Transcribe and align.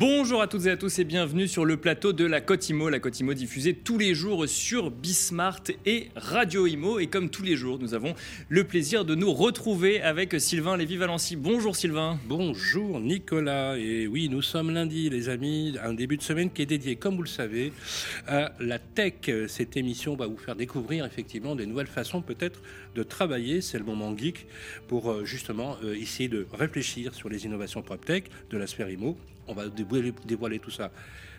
Bonjour 0.00 0.40
à 0.40 0.46
toutes 0.46 0.66
et 0.66 0.70
à 0.70 0.76
tous 0.76 1.00
et 1.00 1.04
bienvenue 1.04 1.48
sur 1.48 1.64
le 1.64 1.76
plateau 1.76 2.12
de 2.12 2.24
la 2.24 2.40
Côte 2.40 2.68
Imo. 2.68 2.88
La 2.88 3.00
Côte 3.00 3.18
Imo 3.18 3.34
diffusée 3.34 3.74
tous 3.74 3.98
les 3.98 4.14
jours 4.14 4.48
sur 4.48 4.92
Bismart 4.92 5.64
et 5.86 6.10
Radio 6.14 6.68
Imo. 6.68 7.00
Et 7.00 7.08
comme 7.08 7.30
tous 7.30 7.42
les 7.42 7.56
jours, 7.56 7.80
nous 7.80 7.94
avons 7.94 8.14
le 8.48 8.62
plaisir 8.62 9.04
de 9.04 9.16
nous 9.16 9.32
retrouver 9.32 10.00
avec 10.00 10.40
Sylvain 10.40 10.76
Lévy-Valency. 10.76 11.34
Bonjour 11.34 11.74
Sylvain. 11.74 12.16
Bonjour 12.26 13.00
Nicolas. 13.00 13.76
Et 13.76 14.06
oui, 14.06 14.28
nous 14.28 14.40
sommes 14.40 14.70
lundi 14.70 15.10
les 15.10 15.28
amis, 15.30 15.76
un 15.82 15.94
début 15.94 16.16
de 16.16 16.22
semaine 16.22 16.52
qui 16.52 16.62
est 16.62 16.66
dédié, 16.66 16.94
comme 16.94 17.16
vous 17.16 17.22
le 17.22 17.28
savez, 17.28 17.72
à 18.28 18.52
la 18.60 18.78
tech. 18.78 19.28
Cette 19.48 19.76
émission 19.76 20.14
va 20.14 20.28
vous 20.28 20.38
faire 20.38 20.54
découvrir 20.54 21.06
effectivement 21.06 21.56
des 21.56 21.66
nouvelles 21.66 21.88
façons 21.88 22.22
peut-être 22.22 22.62
de 22.94 23.02
travailler. 23.02 23.60
C'est 23.62 23.78
le 23.78 23.84
moment 23.84 24.16
geek 24.16 24.46
pour 24.86 25.10
euh, 25.10 25.24
justement 25.24 25.76
euh, 25.82 25.96
essayer 25.96 26.28
de 26.28 26.46
réfléchir 26.52 27.14
sur 27.14 27.28
les 27.28 27.46
innovations 27.46 27.82
PropTech 27.82 28.30
de 28.50 28.58
la 28.58 28.68
sphère 28.68 28.88
IMO 28.90 29.18
on 29.48 29.54
va 29.54 29.68
dévoiler, 29.68 30.58
tout 30.58 30.70
ça 30.70 30.90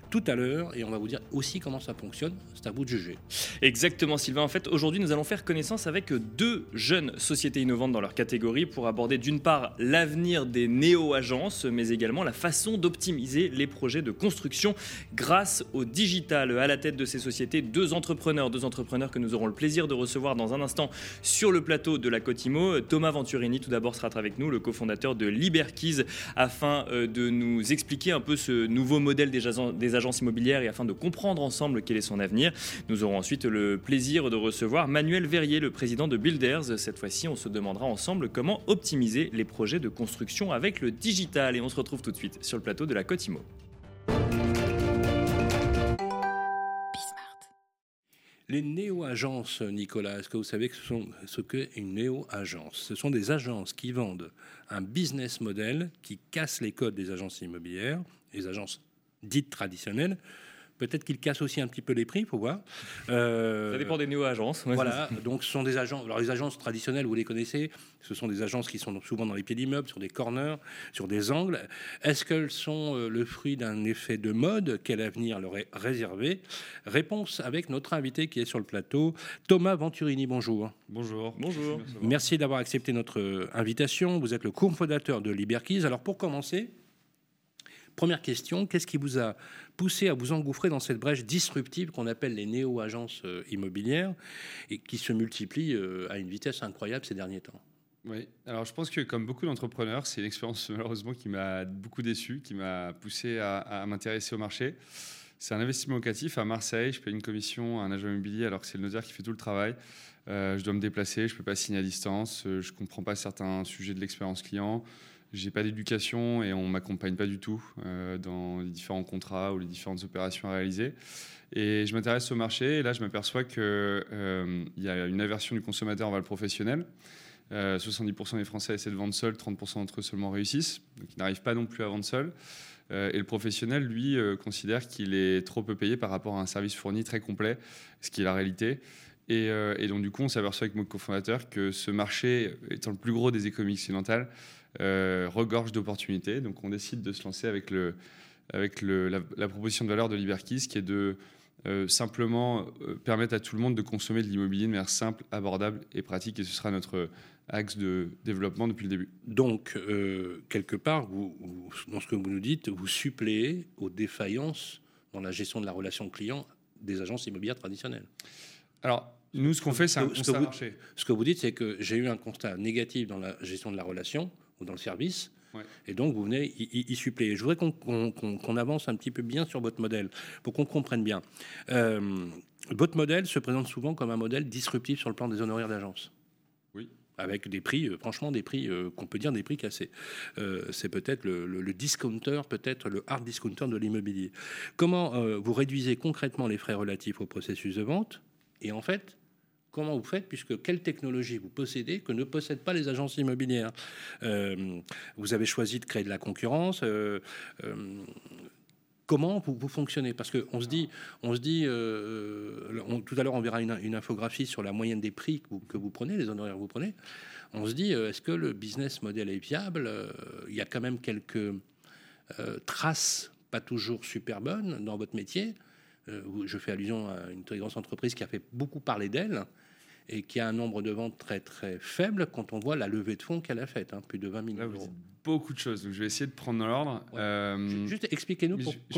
tout 0.09 0.23
à 0.27 0.36
l'heure 0.36 0.76
et 0.76 0.84
on 0.84 0.90
va 0.90 0.98
vous 0.98 1.08
dire 1.08 1.22
aussi 1.31 1.59
comment 1.59 1.80
ça 1.80 1.94
fonctionne. 1.94 2.34
C'est 2.55 2.67
à 2.67 2.72
vous 2.72 2.84
de 2.84 2.90
juger. 2.90 3.17
Exactement, 3.62 4.17
Sylvain. 4.17 4.41
En 4.41 4.48
fait, 4.48 4.67
aujourd'hui, 4.67 5.00
nous 5.00 5.12
allons 5.12 5.23
faire 5.23 5.45
connaissance 5.45 5.88
avec 5.88 6.12
deux 6.13 6.66
jeunes 6.73 7.13
sociétés 7.17 7.62
innovantes 7.62 7.91
dans 7.91 8.02
leur 8.02 8.14
catégorie 8.14 8.66
pour 8.66 8.88
aborder 8.88 9.17
d'une 9.17 9.40
part 9.40 9.76
l'avenir 9.80 10.45
des 10.45 10.67
néo-agences, 10.67 11.66
mais 11.66 11.90
également 11.90 12.23
la 12.23 12.34
façon 12.34 12.77
d'optimiser 12.77 13.50
les 13.50 13.67
projets 13.67 14.02
de 14.02 14.12
construction 14.12 14.76
grâce 15.16 15.64
au 15.73 15.86
digital. 15.86 16.58
À 16.59 16.67
la 16.67 16.78
tête 16.78 16.95
de 16.95 17.05
ces 17.05 17.20
sociétés, 17.20 17.62
deux 17.62 17.94
entrepreneurs, 17.94 18.50
deux 18.50 18.66
entrepreneurs 18.66 19.12
que 19.12 19.20
nous 19.20 19.34
aurons 19.34 19.48
le 19.48 19.53
plaisir 19.53 19.88
de 19.88 19.94
recevoir 19.94 20.36
dans 20.36 20.53
un 20.53 20.62
instant 20.62 20.89
sur 21.22 21.52
le 21.52 21.64
plateau 21.64 21.98
de 21.98 22.09
la 22.09 22.20
Cotimo. 22.20 22.81
Thomas 22.81 23.12
Venturini, 23.12 23.59
tout 23.59 23.70
d'abord, 23.70 23.95
sera 23.95 24.09
avec 24.16 24.39
nous, 24.39 24.50
le 24.50 24.59
cofondateur 24.59 25.16
de 25.16 25.28
Liberkeys, 25.28 26.03
afin 26.36 26.86
euh, 26.89 27.06
de 27.06 27.30
nous 27.30 27.72
expliquer 27.72 28.12
un 28.12 28.19
peu 28.19 28.36
ce 28.36 28.66
nouveau 28.66 29.00
modèle 29.00 29.30
des 29.30 29.95
agences 30.00 30.19
immobilières 30.19 30.64
et 30.64 30.67
afin 30.67 30.86
de 30.86 30.94
comprendre 30.94 31.42
ensemble 31.42 31.83
quel 31.83 31.97
est 31.97 32.02
son 32.02 32.19
avenir. 32.19 32.52
Nous 32.89 33.03
aurons 33.03 33.17
ensuite 33.17 33.45
le 33.45 33.78
plaisir 33.78 34.30
de 34.30 34.36
recevoir 34.36 34.88
Manuel 34.88 35.28
Verrier, 35.28 35.59
le 35.59 35.72
président 35.72 36.08
de 36.08 36.17
Builders. 36.17 36.80
Cette 36.80 36.97
fois-ci, 36.97 37.28
on 37.28 37.36
se 37.36 37.50
demandera 37.50 37.86
ensemble 37.86 38.30
comment 38.30 38.61
optimiser 38.67 39.30
les 39.33 39.45
projets 39.45 39.80
de 39.80 39.89
construction 39.89 40.52
avec 40.52 40.81
le 40.81 40.91
digital. 40.91 41.56
Et 41.56 41.61
on 41.61 41.69
se 41.69 41.75
retrouve 41.75 42.02
tout 42.02 42.11
de 42.11 42.17
suite 42.17 42.44
sur 42.44 42.58
le 42.58 42.64
plateau 42.64 42.86
de 42.86 42.94
la 42.94 43.03
Cotimo. 43.03 43.41
Les 48.52 48.63
néo-agences, 48.63 49.61
Nicolas, 49.61 50.17
est-ce 50.17 50.28
que 50.28 50.38
vous 50.38 50.44
savez 50.44 50.72
ce 51.28 51.41
qu'est 51.41 51.69
une 51.75 51.94
néo-agence? 51.94 52.78
Ce 52.78 52.95
sont 52.95 53.11
des 53.11 53.30
agences 53.30 53.73
qui 53.73 53.91
vendent 53.91 54.31
un 54.72 54.81
business 54.81 55.39
model 55.39 55.91
qui 56.02 56.17
casse 56.31 56.59
les 56.59 56.72
codes 56.72 56.95
des 56.95 57.11
agences 57.11 57.41
immobilières, 57.41 58.02
les 58.34 58.47
agences 58.47 58.81
dites 59.23 59.50
traditionnelles, 59.50 60.17
Peut-être 60.80 61.03
qu'ils 61.03 61.20
cassent 61.20 61.42
aussi 61.42 61.59
un 61.59 61.67
petit 61.67 61.81
peu 61.81 61.92
les 61.92 62.06
prix, 62.06 62.23
faut 62.23 62.38
voir. 62.38 62.62
Euh, 63.09 63.73
ça 63.73 63.78
dépend 63.78 63.98
des 63.98 64.08
néo-agences. 64.08 64.64
voilà, 64.66 65.09
donc 65.25 65.44
ce 65.44 65.52
sont 65.52 65.62
des 65.62 65.78
agences. 65.78 66.06
Alors 66.06 66.20
les 66.20 66.31
agences 66.31 66.58
traditionnelles, 66.58 67.06
vous 67.06 67.16
les 67.16 67.25
connaissez, 67.25 67.70
ce 68.00 68.14
sont 68.16 68.30
des 68.30 68.42
agences 68.42 68.70
qui 68.70 68.80
sont 68.80 69.00
souvent 69.02 69.25
dans 69.25 69.34
les 69.34 69.44
pieds 69.44 69.58
d'immeubles, 69.58 69.90
sur 69.90 70.00
des 70.00 70.08
corners, 70.08 70.56
sur 70.94 71.09
des 71.09 71.31
angles. 71.31 71.59
Est-ce 72.02 72.23
qu'elles 72.23 72.50
sont 72.50 72.95
euh, 72.95 73.09
le 73.09 73.25
fruit 73.25 73.58
d'un 73.58 73.84
effet 73.84 74.17
de 74.17 74.31
mode? 74.31 74.80
Quel 74.81 75.02
avenir 75.02 75.42
leur 75.42 75.58
est 75.58 75.67
réservé? 75.73 76.40
Réponse 76.86 77.42
avec 77.42 77.70
notre 77.70 77.92
invité 77.92 78.28
qui 78.28 78.40
est 78.40 78.45
sur 78.45 78.58
le 78.58 78.66
plateau, 78.66 79.14
Thomas 79.50 79.75
Venturini. 79.75 80.28
Bonjour. 80.28 80.72
Bonjour. 80.88 81.36
Bonjour. 81.38 81.81
Merci 82.02 82.38
d'avoir 82.38 82.59
accepté 82.62 82.94
notre 82.94 83.20
euh, 83.20 83.50
invitation. 83.53 84.17
Vous 84.17 84.34
êtes 84.34 84.45
le 84.45 84.52
cofondateur 84.52 85.22
de 85.22 85.31
Liberkeys. 85.31 85.86
Alors 85.86 86.00
pour 86.00 86.17
commencer, 86.17 86.70
Première 88.00 88.22
question, 88.22 88.66
qu'est-ce 88.66 88.88
qui 88.88 88.96
vous 88.96 89.19
a 89.19 89.35
poussé 89.75 90.07
à 90.07 90.13
vous 90.13 90.31
engouffrer 90.31 90.69
dans 90.69 90.79
cette 90.79 91.00
brèche 91.01 91.25
disruptive 91.25 91.91
qu'on 91.91 92.07
appelle 92.07 92.34
les 92.34 92.46
néo-agences 92.46 93.24
euh, 93.25 93.44
immobilières 93.51 94.13
et 94.69 94.78
qui 94.78 94.97
se 94.97 95.12
multiplient 95.12 95.75
euh, 95.75 96.09
à 96.09 96.18
une 96.18 96.29
vitesse 96.29 96.63
incroyable 96.63 97.03
ces 97.03 97.13
derniers 97.13 97.41
temps? 97.41 97.62
Oui, 98.06 98.29
alors 98.46 98.63
je 98.63 98.74
pense 98.74 98.90
que 98.90 99.01
comme 99.01 99.25
beaucoup 99.25 99.46
d'entrepreneurs, 99.46 100.07
c'est 100.07 100.22
une 100.22 100.28
expérience 100.28 100.69
malheureusement 100.69 101.13
qui 101.13 101.28
m'a 101.28 101.66
beaucoup 101.66 102.01
déçu, 102.01 102.40
qui 102.41 102.53
m'a 102.53 102.94
poussé 102.94 103.38
à, 103.40 103.84
m'intéresser 103.85 104.34
au 104.34 104.38
marché. 104.38 104.75
C'est 105.38 105.53
un 105.53 105.59
investissement 105.59 105.95
locatif 105.95 106.38
à 106.38 106.45
Marseille. 106.45 106.94
Je 106.94 107.01
paye 107.01 107.13
une 107.13 107.22
commission 107.22 107.81
à 107.81 107.84
un 107.84 107.91
agent 107.91 108.07
immobilier 108.07 108.45
alors 108.45 108.62
que 108.62 108.66
c'est 108.66 108.78
le 108.78 108.85
notaire 108.85 109.03
qui 109.03 109.12
fait 109.12 109.24
tout 109.24 109.31
le 109.31 109.35
travail. 109.35 109.75
Euh, 110.29 110.57
je 110.57 110.63
dois 110.63 110.72
me 110.72 110.79
déplacer, 110.79 111.28
je 111.28 111.34
ne 111.34 111.38
peux 111.38 111.44
pas 111.44 111.56
signer 111.56 111.79
à 111.79 111.84
distance, 111.84 112.44
je 112.45 112.72
ne 112.72 112.78
comprends 112.78 113.03
pas 113.03 113.18
certains 113.18 113.66
sujets 113.66 113.94
de 113.94 114.00
l'expérience 114.00 114.41
client 114.41 114.85
j'ai 115.34 115.51
pas 115.51 115.63
d'éducation 115.63 116.44
et 116.44 116.53
on 116.53 116.67
m'accompagne 116.67 117.16
pas 117.16 117.28
du 117.28 117.40
tout 117.40 117.63
euh, 117.85 118.17
dans 118.17 118.59
les 118.59 118.69
différents 118.69 119.03
contrats 119.03 119.53
ou 119.53 119.59
les 119.59 119.66
différentes 119.66 120.03
opérations 120.03 120.50
à 120.50 120.53
réaliser. 120.53 120.94
Et 121.53 121.85
je 121.85 121.95
m'intéresse 121.95 122.31
au 122.31 122.35
marché 122.35 122.79
et 122.79 122.84
là 122.84 122.94
je 122.94 123.01
m'aperçois 123.01 123.44
qu'il 123.44 123.62
euh, 123.62 124.66
y 124.78 124.89
a 124.89 125.06
une 125.06 125.22
aversion 125.22 125.56
du 125.56 125.62
consommateur 125.62 126.09
vers 126.09 126.19
le 126.19 126.23
professionnel. 126.23 126.85
70% 127.51 128.35
euh, 128.35 128.38
des 128.38 128.44
Français 128.44 128.75
essaient 128.75 128.91
de 128.91 128.95
vendre 128.95 129.13
seuls, 129.13 129.34
30% 129.34 129.75
d'entre 129.75 130.00
eux 130.00 130.03
seulement 130.03 130.29
réussissent, 130.29 130.81
donc 130.97 131.07
ils 131.16 131.19
n'arrivent 131.19 131.41
pas 131.41 131.56
non 131.56 131.66
plus 131.66 131.84
à 131.84 131.88
vendre 131.88 132.06
seuls. 132.06 132.31
et 132.91 133.18
le 133.18 133.23
professionnel, 133.23 133.84
lui, 133.84 134.18
considère 134.44 134.88
qu'il 134.88 135.16
est 135.16 135.45
trop 135.47 135.63
peu 135.63 135.75
payé 135.75 135.97
par 135.97 136.12
rapport 136.12 136.38
à 136.38 136.41
un 136.41 136.45
service 136.45 136.75
fourni 136.75 137.03
très 137.03 137.19
complet, 137.19 137.57
ce 138.01 138.12
qui 138.12 138.22
est 138.22 138.23
la 138.23 138.35
réalité. 138.35 138.81
Et, 139.29 139.47
et 139.47 139.88
donc 139.88 140.03
du 140.03 140.12
coup, 140.12 140.22
on 140.22 140.28
s'aperçoit 140.28 140.66
avec 140.66 140.75
mon 140.75 140.85
cofondateur 140.85 141.50
que 141.50 141.72
ce 141.72 141.89
marché, 141.89 142.53
étant 142.69 142.91
le 142.91 142.97
plus 142.97 143.13
gros 143.13 143.31
des 143.31 143.47
économies 143.47 143.73
occidentales, 143.73 144.28
euh, 144.28 144.59
regorge 144.78 145.72
d'opportunités. 145.72 146.41
Donc 146.41 146.63
on 146.63 146.69
décide 146.69 147.02
de 147.02 147.12
se 147.12 147.24
lancer 147.24 147.47
avec, 147.47 147.72
le, 147.72 147.96
avec 148.53 148.81
le, 148.81 149.09
la, 149.09 149.47
proposition 149.47 149.85
de 149.85 149.90
valeur 149.90 150.09
de 150.09 150.16
Liberkeys 150.16 150.68
qui 150.68 150.78
est 150.78 150.84
de 150.84 151.18
euh, 151.66 151.88
simplement 151.88 152.68
euh, 152.81 152.96
permettre 152.96 153.34
à 153.34 153.40
tout 153.40 153.56
le 153.56 153.62
monde 153.62 153.75
de 153.75 153.81
consommer 153.81 154.22
de 154.22 154.28
l'immobilier 154.28 154.66
de 154.66 154.72
manière 154.72 154.90
simple, 154.90 155.25
abordable 155.31 155.81
et 155.94 156.02
pratique. 156.02 156.40
Et 156.40 156.44
ce 156.44 156.53
sera 156.53 156.72
notre 156.72 157.09
axe 157.50 157.78
de 157.78 158.09
développement 158.24 158.68
depuis 158.68 158.84
le 158.84 158.90
début. 158.90 159.09
Donc, 159.25 159.75
quelque 160.50 160.75
part, 160.75 161.07
vous, 161.07 161.36
dans 161.88 162.00
ce 162.00 162.06
que 162.06 162.16
vous 162.16 162.30
nous 162.30 162.40
dites, 162.40 162.69
vous 162.69 162.86
suppléez 162.86 163.66
aux 163.78 163.90
défaillances 163.90 164.81
dans 165.13 165.19
la 165.19 165.31
gestion 165.31 165.59
de 165.59 165.66
la 165.66 165.72
relation 165.72 166.09
client 166.09 166.46
des 166.80 167.01
agences 167.01 167.25
immobilières 167.25 167.56
traditionnelles. 167.56 168.06
Alors, 168.84 169.12
nous, 169.34 169.53
ce 169.53 169.62
qu'on 169.62 169.74
fait, 169.74 169.88
c'est 169.88 170.00
un 170.00 170.07
constat 170.07 170.40
marché. 170.40 170.75
Ce 170.96 171.06
que 171.06 171.12
vous 171.12 171.24
dites, 171.24 171.40
c'est 171.40 171.51
que 171.51 171.78
j'ai 171.80 171.97
eu 171.97 172.07
un 172.07 172.18
constat 172.18 172.57
négatif 172.57 173.07
dans 173.07 173.18
la 173.18 173.36
gestion 173.44 173.72
de 173.72 173.78
la 173.78 173.84
relation 173.84 174.31
ou 174.59 174.66
dans 174.66 174.74
le 174.74 174.80
service. 174.80 175.31
Et 175.88 175.94
donc, 175.94 176.14
vous 176.14 176.24
venez 176.24 176.53
y, 176.58 176.96
suppléer. 176.96 177.36
Je 177.36 177.44
voudrais 177.44 177.56
qu'on 177.56 178.58
avance 178.58 178.88
un 178.88 178.96
petit 178.96 179.12
peu 179.12 179.22
bien 179.22 179.46
sur 179.46 179.62
votre 179.62 179.81
modèle, 179.81 180.09
pour 180.44 180.53
qu'on 180.53 180.66
comprenne 180.66 181.03
bien. 181.03 181.22
Euh, 181.70 182.28
votre 182.69 182.98
modèle 182.98 183.25
se 183.25 183.40
présente 183.40 183.68
souvent 183.68 183.96
comme 183.96 184.12
un 184.12 184.18
modèle 184.18 184.48
disruptif 184.48 185.00
sur 185.00 185.09
le 185.09 185.16
plan 185.16 185.28
des 185.28 185.42
honoraires 185.42 185.68
d'agence. 185.68 186.12
Oui. 186.75 186.90
Avec 187.18 187.48
des 187.48 187.62
prix, 187.62 187.88
euh, 187.88 187.98
franchement, 187.98 188.31
des 188.31 188.44
prix 188.44 188.69
euh, 188.69 188.92
qu'on 188.92 189.08
peut 189.08 189.18
dire 189.18 189.31
des 189.31 189.44
prix 189.44 189.58
cassés. 189.58 189.90
C'est 190.72 190.90
peut-être 190.90 191.25
le, 191.25 191.48
le, 191.48 191.74
discounter, 191.74 192.42
peut-être 192.48 192.90
le 192.90 193.03
hard 193.08 193.24
discounter 193.24 193.68
de 193.68 193.78
l'immobilier. 193.78 194.31
Comment 194.75 195.40
vous 195.40 195.53
réduisez 195.53 195.96
concrètement 195.96 196.48
les 196.48 196.58
frais 196.58 196.75
relatifs 196.75 197.22
au 197.22 197.25
processus 197.25 197.75
de 197.75 197.81
vente? 197.81 198.22
Et 198.62 198.72
en 198.72 198.81
fait, 198.81 199.18
Comment 199.79 199.95
vous 199.95 200.03
faites 200.03 200.28
Puisque 200.28 200.62
quelle 200.62 200.81
technologie 200.81 201.38
vous 201.38 201.47
possédez 201.47 202.01
que 202.01 202.12
ne 202.12 202.25
possèdent 202.25 202.66
pas 202.66 202.73
les 202.73 202.90
agences 202.90 203.16
immobilières? 203.16 203.72
Euh, 204.23 204.81
Vous 205.16 205.34
avez 205.34 205.45
choisi 205.45 205.79
de 205.79 205.85
créer 205.85 206.03
de 206.03 206.09
la 206.09 206.17
concurrence. 206.17 206.81
Euh, 206.84 207.22
euh, 207.63 208.03
comment 209.06 209.39
vous, 209.39 209.69
fonctionnez? 209.69 210.13
Parce 210.13 210.31
qu'on 210.31 210.59
se 210.59 210.68
dit, 210.68 210.89
on 211.23 211.34
se 211.34 211.39
dit 211.39 211.63
tout 211.63 213.16
à 213.18 213.23
l'heure, 213.23 213.35
on 213.35 213.39
verra 213.39 213.62
une, 213.62 213.95
infographie 213.95 214.45
sur 214.45 214.63
la 214.63 214.73
moyenne 214.73 215.00
des 215.00 215.12
prix 215.12 215.41
que 215.69 215.78
vous, 215.78 215.89
prenez, 215.89 216.18
les 216.18 216.27
honoraires 216.27 216.56
que 216.56 216.59
vous 216.59 216.68
prenez. 216.68 216.94
On 217.54 217.65
se 217.65 217.71
dit, 217.71 217.94
est-ce 217.94 218.21
que 218.21 218.33
le 218.33 218.51
business 218.51 219.01
model 219.01 219.30
est 219.30 219.39
viable? 219.39 219.89
Il 220.50 220.56
y 220.56 220.62
a 220.62 220.65
quand 220.65 220.81
même 220.81 221.00
quelques 221.00 221.54
traces, 222.65 223.31
pas 223.50 223.62
toujours 223.62 224.04
super 224.04 224.42
bonnes, 224.42 224.83
dans 224.83 224.98
votre 224.98 225.15
métier. 225.15 225.56
je 226.06 226.57
fais 226.57 226.74
allusion 226.74 227.07
à 227.07 227.31
une 227.31 227.45
très 227.45 227.59
grosse 227.59 227.77
entreprise 227.77 228.13
qui 228.13 228.25
a 228.25 228.27
fait 228.27 228.42
beaucoup 228.51 228.81
parler 228.81 229.07
d'elle 229.07 229.45
et 230.09 230.23
qui 230.23 230.39
a 230.39 230.47
un 230.47 230.53
nombre 230.53 230.81
de 230.81 230.91
ventes 230.91 231.17
très 231.17 231.39
très 231.39 231.77
faible 231.79 232.27
quand 232.27 232.53
on 232.53 232.59
voit 232.59 232.75
la 232.75 232.88
levée 232.88 233.15
de 233.15 233.23
fonds 233.23 233.41
qu'elle 233.41 233.59
a 233.59 233.67
faite, 233.67 233.94
hein, 233.94 234.01
plus 234.07 234.19
de 234.19 234.27
20 234.27 234.41
millions 234.41 234.67
d'euros. 234.67 234.89
Beaucoup 235.23 235.53
de 235.53 235.59
choses, 235.59 235.83
donc 235.83 235.94
je 235.94 236.00
vais 236.00 236.06
essayer 236.06 236.27
de 236.27 236.31
prendre 236.31 236.59
dans 236.59 236.67
l'ordre. 236.67 237.06
Euh, 237.13 237.88
juste 237.88 238.07
expliquez-nous 238.11 238.57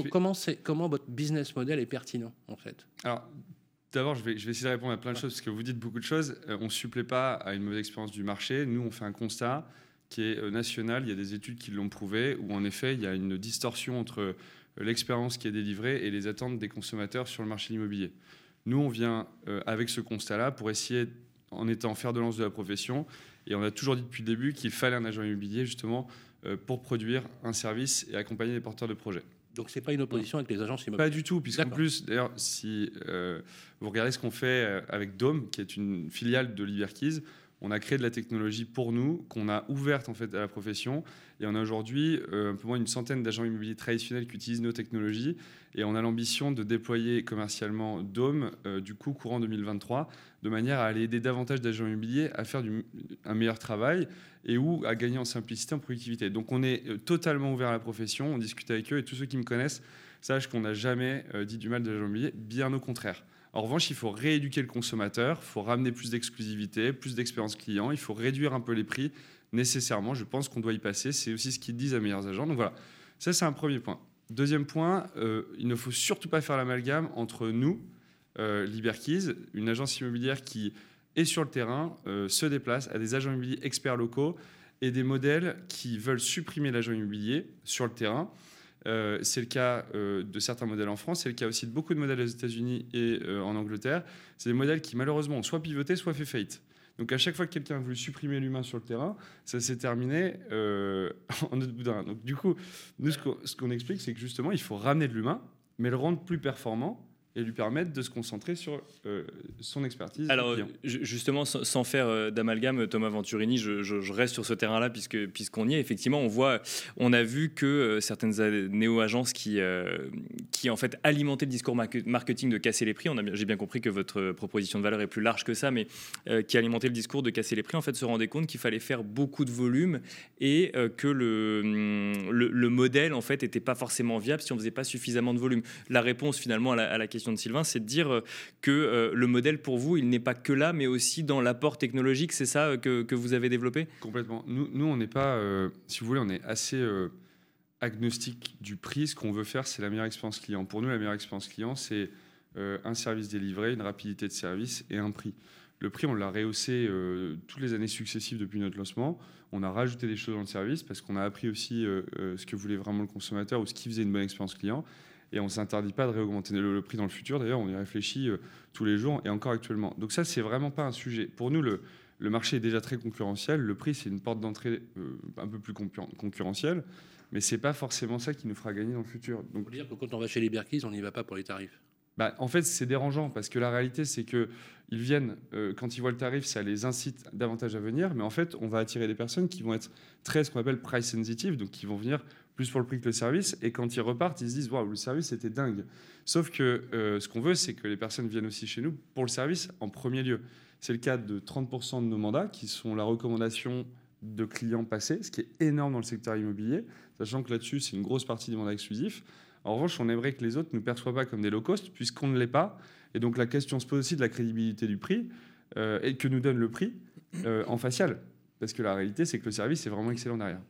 comment, 0.10 0.34
comment 0.64 0.88
votre 0.88 1.10
business 1.10 1.56
model 1.56 1.80
est 1.80 1.86
pertinent 1.86 2.34
en 2.48 2.56
fait. 2.56 2.86
Alors 3.04 3.28
D'abord, 3.94 4.16
je 4.16 4.24
vais, 4.24 4.38
je 4.38 4.46
vais, 4.46 4.52
essayer 4.52 4.68
de 4.68 4.72
répondre 4.72 4.94
à 4.94 4.98
plein 4.98 5.12
de 5.12 5.18
choses 5.18 5.34
parce 5.34 5.42
que 5.42 5.50
vous 5.50 5.64
dites 5.64 5.78
beaucoup 5.78 6.00
de 6.00 6.06
choses. 6.06 6.40
Euh, 6.48 6.58
on 6.62 6.66
ne 6.66 6.70
supplée 6.70 7.04
pas 7.04 7.34
à 7.34 7.54
une 7.54 7.64
mauvaise 7.64 7.80
expérience 7.80 8.12
du 8.12 8.24
marché. 8.24 8.66
Nous, 8.66 8.82
on 8.82 8.90
fait 8.90 9.04
un 9.04 9.12
constat 9.12 9.68
qui 10.08 10.24
est 10.24 10.38
euh, 10.38 10.50
national. 10.50 11.04
Il 11.04 11.10
y 11.10 11.12
a 11.12 11.16
des 11.16 11.34
études 11.34 11.58
qui 11.58 11.72
l'ont 11.72 11.90
prouvé, 11.90 12.38
où 12.40 12.54
en 12.54 12.64
effet, 12.64 12.94
il 12.94 13.02
y 13.02 13.08
a 13.08 13.14
une 13.14 13.38
distorsion 13.38 14.00
entre 14.00 14.36
l'expérience 14.80 15.38
qui 15.38 15.50
est 15.50 15.52
délivrée 15.52 16.06
et 16.06 16.12
les 16.12 16.28
attentes 16.28 16.58
des 16.58 16.70
consommateurs 16.70 17.28
sur 17.28 17.44
le 17.44 17.50
marché 17.50 17.74
immobilier. 17.74 18.14
Nous, 18.66 18.78
on 18.78 18.90
vient 18.90 19.28
euh, 19.48 19.62
avec 19.66 19.90
ce 19.90 20.02
constat-là 20.02 20.52
pour 20.52 20.70
essayer, 20.70 21.08
en 21.52 21.68
étant 21.68 21.96
fer 21.96 22.14
de 22.14 22.20
lance 22.20 22.38
de 22.38 22.44
la 22.44 22.50
profession, 22.50 23.06
et 23.48 23.56
on 23.56 23.64
a 23.64 23.72
toujours 23.72 23.96
dit 23.96 24.04
depuis 24.04 24.22
le 24.22 24.28
début 24.28 24.54
qu'il 24.54 24.72
fallait 24.72 24.96
un 24.96 25.06
agent 25.06 25.24
immobilier 25.24 25.66
justement 25.66 26.08
euh, 26.46 26.56
pour 26.58 26.82
produire 26.82 27.24
un 27.44 27.54
service 27.54 28.08
et 28.12 28.16
accompagner 28.16 28.54
les 28.54 28.62
porteurs 28.62 28.88
de 28.88 28.94
projets. 28.94 29.24
Donc 29.56 29.70
c'est 29.70 29.82
pas 29.82 29.94
une 29.94 30.02
opposition 30.02 30.38
avec 30.38 30.50
les 30.50 30.62
agences 30.62 30.86
immobilières 30.86 31.10
Pas 31.10 31.16
du 31.16 31.24
tout, 31.24 31.42
puisqu'en 31.42 31.70
plus, 31.70 32.06
d'ailleurs, 32.06 32.32
si 32.38 32.92
euh, 33.08 33.42
vous 33.82 33.90
regardez 33.90 34.12
ce 34.12 34.20
qu'on 34.20 34.32
fait 34.32 34.84
avec 34.88 35.18
Dome, 35.18 35.50
qui 35.50 35.60
est 35.60 35.76
une 35.76 36.10
filiale 36.10 36.56
de 36.56 36.64
Liberkeys, 36.64 37.22
on 37.62 37.72
a 37.72 37.80
créé 37.80 37.98
de 37.98 38.04
la 38.04 38.12
technologie 38.12 38.66
pour 38.66 38.92
nous, 38.92 39.26
qu'on 39.30 39.50
a 39.50 39.66
ouverte 39.70 40.10
en 40.10 40.14
fait 40.14 40.34
à 40.34 40.40
la 40.40 40.48
profession, 40.48 41.04
et 41.40 41.46
on 41.46 41.56
a 41.56 41.62
aujourd'hui 41.62 42.20
euh, 42.32 42.52
un 42.52 42.56
peu 42.56 42.68
moins 42.68 42.78
d'une 42.78 42.88
centaine 42.88 43.24
d'agents 43.24 43.46
immobiliers 43.46 43.76
traditionnels 43.76 44.28
qui 44.28 44.36
utilisent 44.36 44.62
nos 44.62 44.72
technologies, 44.72 45.38
et 45.76 45.84
on 45.84 45.96
a 45.96 46.02
l'ambition 46.02 46.52
de 46.52 46.64
déployer 46.64 47.24
commercialement 47.24 48.02
Dome 48.02 48.52
du 48.84 48.94
coup 48.94 49.14
courant 49.14 49.40
2023, 49.40 50.10
de 50.44 50.50
manière 50.50 50.80
à 50.80 50.86
aller 50.86 51.04
aider 51.04 51.20
davantage 51.20 51.62
d'agents 51.62 51.88
immobiliers 51.88 52.30
à 52.34 52.44
faire 52.44 52.62
un 53.26 53.34
meilleur 53.34 53.58
travail 53.58 54.08
et 54.44 54.58
ou 54.58 54.84
à 54.86 54.96
gagner 54.96 55.18
en 55.18 55.24
simplicité, 55.24 55.76
en 55.76 55.80
productivité. 55.80 56.30
Donc 56.30 56.52
on 56.52 56.62
est 56.62 57.06
totalement 57.06 57.54
ouvert 57.54 57.70
à 57.70 57.72
la 57.72 57.80
profession, 57.80 58.34
on 58.34 58.38
discute 58.38 58.70
avec 58.70 58.92
eux, 58.92 58.98
et 58.98 59.06
tous 59.06 59.16
ceux 59.16 59.28
qui 59.28 59.38
me 59.38 59.44
connaissent 59.44 59.82
Sache 60.22 60.48
qu'on 60.48 60.60
n'a 60.60 60.76
jamais 60.76 61.26
euh, 61.34 61.46
dit 61.46 61.58
du 61.58 61.68
mal 61.68 61.82
de 61.82 61.90
l'agent 61.90 62.06
immobilier, 62.06 62.32
bien 62.36 62.72
au 62.74 62.80
contraire. 62.80 63.24
En 63.54 63.62
revanche, 63.62 63.90
il 63.90 63.96
faut 63.96 64.12
rééduquer 64.12 64.62
le 64.62 64.68
consommateur, 64.68 65.40
il 65.42 65.46
faut 65.46 65.62
ramener 65.62 65.92
plus 65.92 66.10
d'exclusivité, 66.10 66.94
plus 66.94 67.16
d'expérience 67.16 67.56
client, 67.56 67.92
il 67.92 67.98
faut 67.98 68.14
réduire 68.14 68.54
un 68.54 68.62
peu 68.62 68.72
les 68.72 68.86
prix 68.86 69.12
nécessairement. 69.52 70.14
Je 70.14 70.24
pense 70.24 70.48
qu'on 70.48 70.62
doit 70.62 70.74
y 70.74 70.80
passer. 70.80 71.12
C'est 71.12 71.34
aussi 71.34 71.52
ce 71.52 71.60
qu'ils 71.60 71.76
disent 71.76 71.94
à 71.94 72.00
meilleurs 72.00 72.28
agents. 72.28 72.48
Donc 72.48 72.56
voilà, 72.56 72.74
ça 73.20 73.34
c'est 73.34 73.46
un 73.46 73.52
premier 73.52 73.80
point. 73.80 74.00
Deuxième 74.30 74.66
point, 74.66 75.08
euh, 75.18 75.44
il 75.58 75.68
ne 75.68 75.76
faut 75.76 75.92
surtout 75.92 76.30
pas 76.30 76.40
faire 76.40 76.56
l'amalgame 76.56 77.10
entre 77.16 77.50
nous, 77.50 77.82
euh, 78.40 78.66
une 79.54 79.68
agence 79.68 80.00
immobilière 80.00 80.42
qui 80.42 80.74
est 81.18 81.26
sur 81.26 81.44
le 81.44 81.50
terrain, 81.50 81.98
euh, 82.08 82.30
se 82.30 82.46
déplace, 82.46 82.88
à 82.94 82.98
des 82.98 83.14
agents 83.14 83.32
immobiliers 83.32 83.60
experts 83.64 83.98
locaux 83.98 84.38
et 84.82 84.92
des 84.92 85.04
modèles 85.04 85.58
qui 85.68 85.98
veulent 85.98 86.22
supprimer 86.22 86.72
l'agent 86.72 86.94
immobilier 86.94 87.46
sur 87.66 87.86
le 87.86 87.92
terrain 87.92 88.32
euh, 88.88 89.20
c'est 89.22 89.42
le 89.42 89.46
cas 89.46 89.86
euh, 89.94 90.24
de 90.24 90.40
certains 90.40 90.66
modèles 90.66 90.90
en 90.90 90.96
France, 90.96 91.22
c'est 91.24 91.30
le 91.30 91.36
cas 91.36 91.48
aussi 91.48 91.68
de 91.68 91.72
beaucoup 91.72 91.94
de 91.94 92.00
modèles 92.00 92.22
aux 92.22 92.26
États-Unis 92.26 92.88
et 92.94 93.20
euh, 93.24 93.42
en 93.42 93.56
Angleterre. 93.56 94.04
C'est 94.38 94.50
des 94.50 94.56
modèles 94.56 94.82
qui 94.82 94.96
malheureusement 94.96 95.38
ont 95.38 95.44
soit 95.44 95.62
pivoté, 95.62 95.96
soit 95.96 96.14
fait 96.14 96.26
faillite. 96.26 96.62
Donc 96.98 97.12
à 97.12 97.18
chaque 97.18 97.36
fois 97.36 97.48
que 97.48 97.54
quelqu'un 97.54 97.78
a 97.78 97.80
voulu 97.80 97.96
supprimer 97.96 98.40
l'humain 98.40 98.64
sur 98.64 98.78
le 98.78 98.84
terrain, 98.84 99.16
ça 99.46 99.60
s'est 99.60 99.78
terminé 99.78 100.36
en 100.52 101.62
autre 101.62 101.74
boudin. 101.74 102.04
Donc 102.04 102.24
du 102.24 102.36
coup, 102.36 102.56
nous 103.00 103.12
ce 103.12 103.56
qu'on 103.56 103.72
explique, 103.72 104.02
c'est 104.02 104.14
que 104.14 104.20
justement, 104.20 104.52
il 104.52 104.62
faut 104.62 104.76
ramener 104.76 105.08
de 105.08 105.14
l'humain, 105.14 105.42
mais 105.80 105.90
le 105.90 105.96
rendre 105.96 106.20
plus 106.20 106.38
performant 106.38 107.08
et 107.36 107.44
lui 107.44 107.54
permettre 107.54 107.94
de 107.94 108.02
se 108.02 108.10
concentrer 108.10 108.56
sur 108.56 108.82
euh, 109.06 109.24
son 109.62 109.86
expertise. 109.86 110.30
Alors, 110.30 110.58
justement, 110.84 111.46
sans 111.46 111.84
faire 111.86 112.08
euh, 112.08 112.30
d'amalgame, 112.30 112.88
Thomas 112.88 113.08
Venturini, 113.08 113.58
je, 113.58 114.12
reste 114.12 114.34
sur 114.34 114.46
ce 114.46 114.54
terrain-là 114.54 114.90
puisque 114.90 115.28
puisqu'on 115.28 115.70
y 115.70 115.76
est. 115.76 115.80
Effectivement, 115.80 116.20
on 116.20 116.28
voit, 116.28 116.62
on 116.98 117.14
a 117.14 117.24
vu 117.24 117.52
que 117.54 117.66
euh, 117.66 118.02
certaines 118.02 118.68
néo-agences 118.68 119.32
qui 119.32 119.60
qui 120.52 120.70
en 120.70 120.76
fait 120.76 120.98
alimentaient 121.04 121.46
le 121.46 121.52
discours 121.52 121.76
marketing 121.76 122.50
de 122.50 122.58
casser 122.58 122.86
les 122.86 122.94
prix. 122.94 123.10
J'ai 123.34 123.46
bien 123.46 123.58
compris 123.58 123.82
que 123.82 123.90
votre 123.90 124.32
proposition 124.32 124.80
de 124.80 124.84
valeur 124.84 125.02
est 125.02 125.08
plus 125.08 125.22
large 125.22 125.44
que 125.44 125.54
ça, 125.54 125.72
mais 125.72 125.88
qui 126.48 126.58
alimentaient 126.58 126.88
le 126.88 126.94
discours 126.94 127.24
de 127.24 127.30
casser 127.30 127.56
les 127.56 127.64
prix, 127.64 127.78
en 127.78 127.82
fait, 127.82 127.96
se 127.96 128.06
rendaient 128.06 128.28
compte 128.28 128.48
qu'il 128.48 128.60
fallait 128.60 128.80
faire 128.80 129.04
beaucoup 129.04 129.46
de 129.46 129.52
volume 129.52 130.02
et 130.40 130.72
que 130.98 131.08
le, 131.08 131.62
le, 132.32 132.70
modèle 132.70 133.14
en 133.14 133.22
fait 133.22 133.42
n'était 133.42 133.60
pas 133.60 133.76
forcément 133.76 134.18
viable 134.18 134.42
si 134.42 134.52
on 134.54 134.58
faisait 134.58 134.72
pas 134.72 134.84
suffisamment 134.84 135.34
de 135.34 135.40
volume. 135.40 135.62
La 135.90 136.02
réponse 136.02 136.38
finalement 136.38 136.74
à 136.74 136.76
la, 136.76 136.92
à 136.92 136.98
la 136.98 137.08
question 137.08 137.21
de 137.30 137.38
Sylvain, 137.38 137.64
c'est 137.64 137.80
de 137.80 137.86
dire 137.86 138.12
euh, 138.12 138.24
que 138.62 138.72
euh, 138.72 139.12
le 139.14 139.28
modèle 139.28 139.62
pour 139.62 139.78
vous, 139.78 139.98
il 139.98 140.10
n'est 140.10 140.20
pas 140.20 140.34
que 140.34 140.54
là, 140.54 140.74
mais 140.74 140.88
aussi 140.88 141.24
dans 141.24 141.42
l'apport 141.42 141.78
technologique. 141.78 142.32
C'est 142.32 142.46
ça 142.46 142.70
euh, 142.70 142.78
que, 142.78 143.16
vous 143.16 143.34
avez 143.34 143.50
développé? 143.50 143.88
Complètement. 144.00 144.44
Nous, 144.48 144.68
nous 144.74 144.86
on 144.86 144.98
n'est 144.98 145.08
pas, 145.08 145.40
si 145.88 146.00
vous 146.00 146.08
voulez, 146.08 146.20
on 146.20 146.30
est 146.30 146.44
assez 146.44 146.84
agnostique 147.80 148.56
du 148.62 148.76
prix. 148.76 149.08
Ce 149.08 149.16
qu'on 149.16 149.32
veut 149.32 149.44
faire, 149.44 149.68
c'est 149.68 149.82
la 149.82 149.90
meilleure 149.90 150.06
expérience 150.06 150.40
client. 150.40 150.66
Pour 150.66 150.82
nous, 150.82 150.90
la 150.90 150.98
meilleure 150.98 151.14
expérience 151.14 151.48
client, 151.48 151.76
c'est 151.76 152.10
un 152.56 152.94
service 152.94 153.30
délivré, 153.30 153.74
une 153.74 153.82
rapidité 153.82 154.28
de 154.28 154.34
service 154.34 154.86
et 154.90 154.98
un 154.98 155.12
prix. 155.12 155.34
Le 155.80 155.90
prix, 155.90 156.08
on 156.08 156.14
l'a 156.14 156.32
rehaussé 156.32 156.90
toutes 157.48 157.62
les 157.62 157.74
années 157.74 157.88
successives 157.88 158.38
depuis 158.38 158.60
notre 158.60 158.78
lancement. 158.78 159.20
On 159.52 159.64
a 159.64 159.70
rajouté 159.70 160.08
des 160.08 160.16
choses 160.16 160.36
dans 160.36 160.42
le 160.42 160.48
service 160.48 160.84
parce 160.84 161.02
qu'on 161.02 161.16
a 161.16 161.24
appris 161.24 161.50
aussi 161.50 161.86
ce 162.18 162.46
que 162.46 162.56
voulait 162.56 162.78
vraiment 162.78 163.02
le 163.02 163.08
consommateur 163.08 163.62
ou 163.62 163.66
ce 163.66 163.74
qui 163.74 163.90
faisait 163.90 164.04
une 164.04 164.12
bonne 164.12 164.24
expérience 164.24 164.56
client 164.56 164.84
et 165.32 165.40
on 165.40 165.46
ne 165.46 165.50
s'interdit 165.50 165.94
pas 165.94 166.06
de 166.08 166.12
réaugmenter 166.12 166.54
le, 166.56 166.82
prix 166.82 166.98
dans 166.98 167.04
le 167.04 167.10
futur. 167.10 167.40
D'ailleurs, 167.40 167.60
on 167.60 167.70
y 167.70 167.76
réfléchit 167.76 168.30
euh, 168.30 168.38
tous 168.74 168.86
les 168.86 168.98
jours 168.98 169.22
et 169.26 169.30
encore 169.30 169.52
actuellement. 169.52 169.94
Donc 169.98 170.12
ça, 170.12 170.24
c'est 170.24 170.42
vraiment 170.42 170.72
pas 170.72 170.84
un 170.84 170.92
sujet. 170.92 171.26
Pour 171.26 171.52
nous, 171.52 171.62
le, 171.62 171.82
le 172.20 172.30
marché 172.30 172.58
est 172.58 172.62
déjà 172.62 172.82
très 172.82 172.98
concurrentiel. 172.98 173.60
Le 173.60 173.76
prix, 173.76 173.96
c'est 173.96 174.10
une 174.10 174.20
porte 174.20 174.40
d'entrée 174.40 174.82
euh, 174.98 175.18
un 175.38 175.48
peu 175.48 175.60
plus 175.60 175.74
concurrentielle, 175.74 176.84
mais 177.32 177.42
c'est 177.42 177.58
pas 177.58 177.74
forcément 177.74 178.20
ça 178.20 178.34
qui 178.34 178.48
nous 178.48 178.56
fera 178.56 178.74
gagner 178.74 178.94
dans 178.94 179.00
le 179.00 179.06
futur. 179.06 179.44
Donc, 179.54 179.72
dire 179.72 179.90
que 179.90 179.96
quand 179.96 180.14
on 180.14 180.20
va 180.20 180.28
chez 180.28 180.40
les 180.40 180.50
Berkeys, 180.50 180.86
on 180.86 180.92
n'y 180.92 181.02
va 181.02 181.12
pas 181.12 181.24
pour 181.24 181.36
les 181.36 181.44
tarifs. 181.44 181.82
Bah, 182.18 182.36
en 182.40 182.48
fait, 182.48 182.62
c'est 182.64 182.86
dérangeant 182.86 183.30
parce 183.30 183.50
que 183.50 183.58
la 183.58 183.72
réalité, 183.72 184.06
c'est 184.06 184.26
que 184.26 184.50
ils 184.90 185.00
viennent 185.00 185.38
euh, 185.54 185.74
quand 185.74 185.96
ils 185.98 186.02
voient 186.02 186.12
le 186.12 186.18
tarif, 186.18 186.46
ça 186.46 186.62
les 186.62 186.86
incite 186.86 187.24
davantage 187.34 187.76
à 187.76 187.80
venir. 187.80 188.14
Mais 188.14 188.24
en 188.24 188.30
fait, 188.30 188.56
on 188.60 188.68
va 188.68 188.80
attirer 188.80 189.08
des 189.08 189.16
personnes 189.16 189.48
qui 189.48 189.64
vont 189.64 189.74
être 189.74 189.90
très 190.24 190.44
ce 190.44 190.52
qu'on 190.52 190.60
appelle 190.60 190.82
price 190.82 191.10
sensitive, 191.10 191.56
donc 191.56 191.72
qui 191.72 191.86
vont 191.86 191.96
venir 191.96 192.24
plus 192.62 192.70
pour 192.70 192.80
le 192.80 192.86
prix 192.86 193.00
que 193.00 193.06
le 193.06 193.12
service. 193.12 193.58
Et 193.64 193.72
quand 193.72 193.96
ils 193.96 194.02
repartent, 194.02 194.40
ils 194.42 194.50
se 194.52 194.56
disent 194.56 194.70
waouh, 194.70 194.88
le 194.88 194.96
service 194.96 195.28
c'était 195.30 195.50
dingue. 195.50 195.84
Sauf 196.26 196.52
que 196.52 196.84
euh, 196.94 197.20
ce 197.20 197.28
qu'on 197.28 197.42
veut, 197.42 197.56
c'est 197.56 197.74
que 197.74 197.88
les 197.88 197.98
personnes 197.98 198.28
viennent 198.28 198.46
aussi 198.46 198.68
chez 198.68 198.82
nous 198.82 198.96
pour 199.16 199.24
le 199.24 199.30
service 199.30 199.70
en 199.80 199.90
premier 199.90 200.22
lieu. 200.22 200.42
C'est 200.80 200.94
le 200.94 201.00
cas 201.00 201.18
de 201.18 201.40
30% 201.40 202.04
de 202.04 202.08
nos 202.08 202.20
mandats 202.20 202.48
qui 202.48 202.68
sont 202.68 202.94
la 202.94 203.04
recommandation 203.04 203.88
de 204.22 204.46
clients 204.46 204.84
passés, 204.84 205.24
ce 205.24 205.32
qui 205.32 205.42
est 205.42 205.50
énorme 205.60 205.94
dans 205.94 206.00
le 206.00 206.04
secteur 206.04 206.36
immobilier, 206.36 206.86
sachant 207.18 207.42
que 207.42 207.50
là-dessus, 207.50 207.80
c'est 207.80 207.96
une 207.96 208.04
grosse 208.04 208.26
partie 208.26 208.52
des 208.52 208.58
mandats 208.58 208.74
exclusifs. 208.74 209.24
En 209.64 209.74
revanche, 209.74 210.00
on 210.00 210.08
aimerait 210.10 210.34
que 210.34 210.44
les 210.44 210.58
autres 210.58 210.70
ne 210.74 210.78
nous 210.78 210.84
perçoivent 210.84 211.16
pas 211.16 211.26
comme 211.26 211.42
des 211.42 211.50
low 211.50 211.62
cost, 211.62 211.92
puisqu'on 211.92 212.28
ne 212.28 212.38
l'est 212.38 212.46
pas. 212.46 212.78
Et 213.16 213.20
donc 213.20 213.38
la 213.38 213.48
question 213.48 213.80
se 213.80 213.88
pose 213.88 214.00
aussi 214.00 214.16
de 214.16 214.22
la 214.22 214.30
crédibilité 214.30 214.86
du 214.86 214.98
prix 214.98 215.30
euh, 215.78 216.00
et 216.04 216.16
que 216.16 216.28
nous 216.28 216.40
donne 216.40 216.58
le 216.58 216.70
prix 216.70 216.94
euh, 217.46 217.64
en 217.66 217.80
facial. 217.80 218.20
Parce 218.60 218.74
que 218.74 218.84
la 218.84 218.94
réalité, 218.94 219.26
c'est 219.26 219.40
que 219.40 219.46
le 219.46 219.52
service 219.52 219.88
est 219.88 219.90
vraiment 219.90 220.12
excellent 220.12 220.38
derrière. 220.38 220.62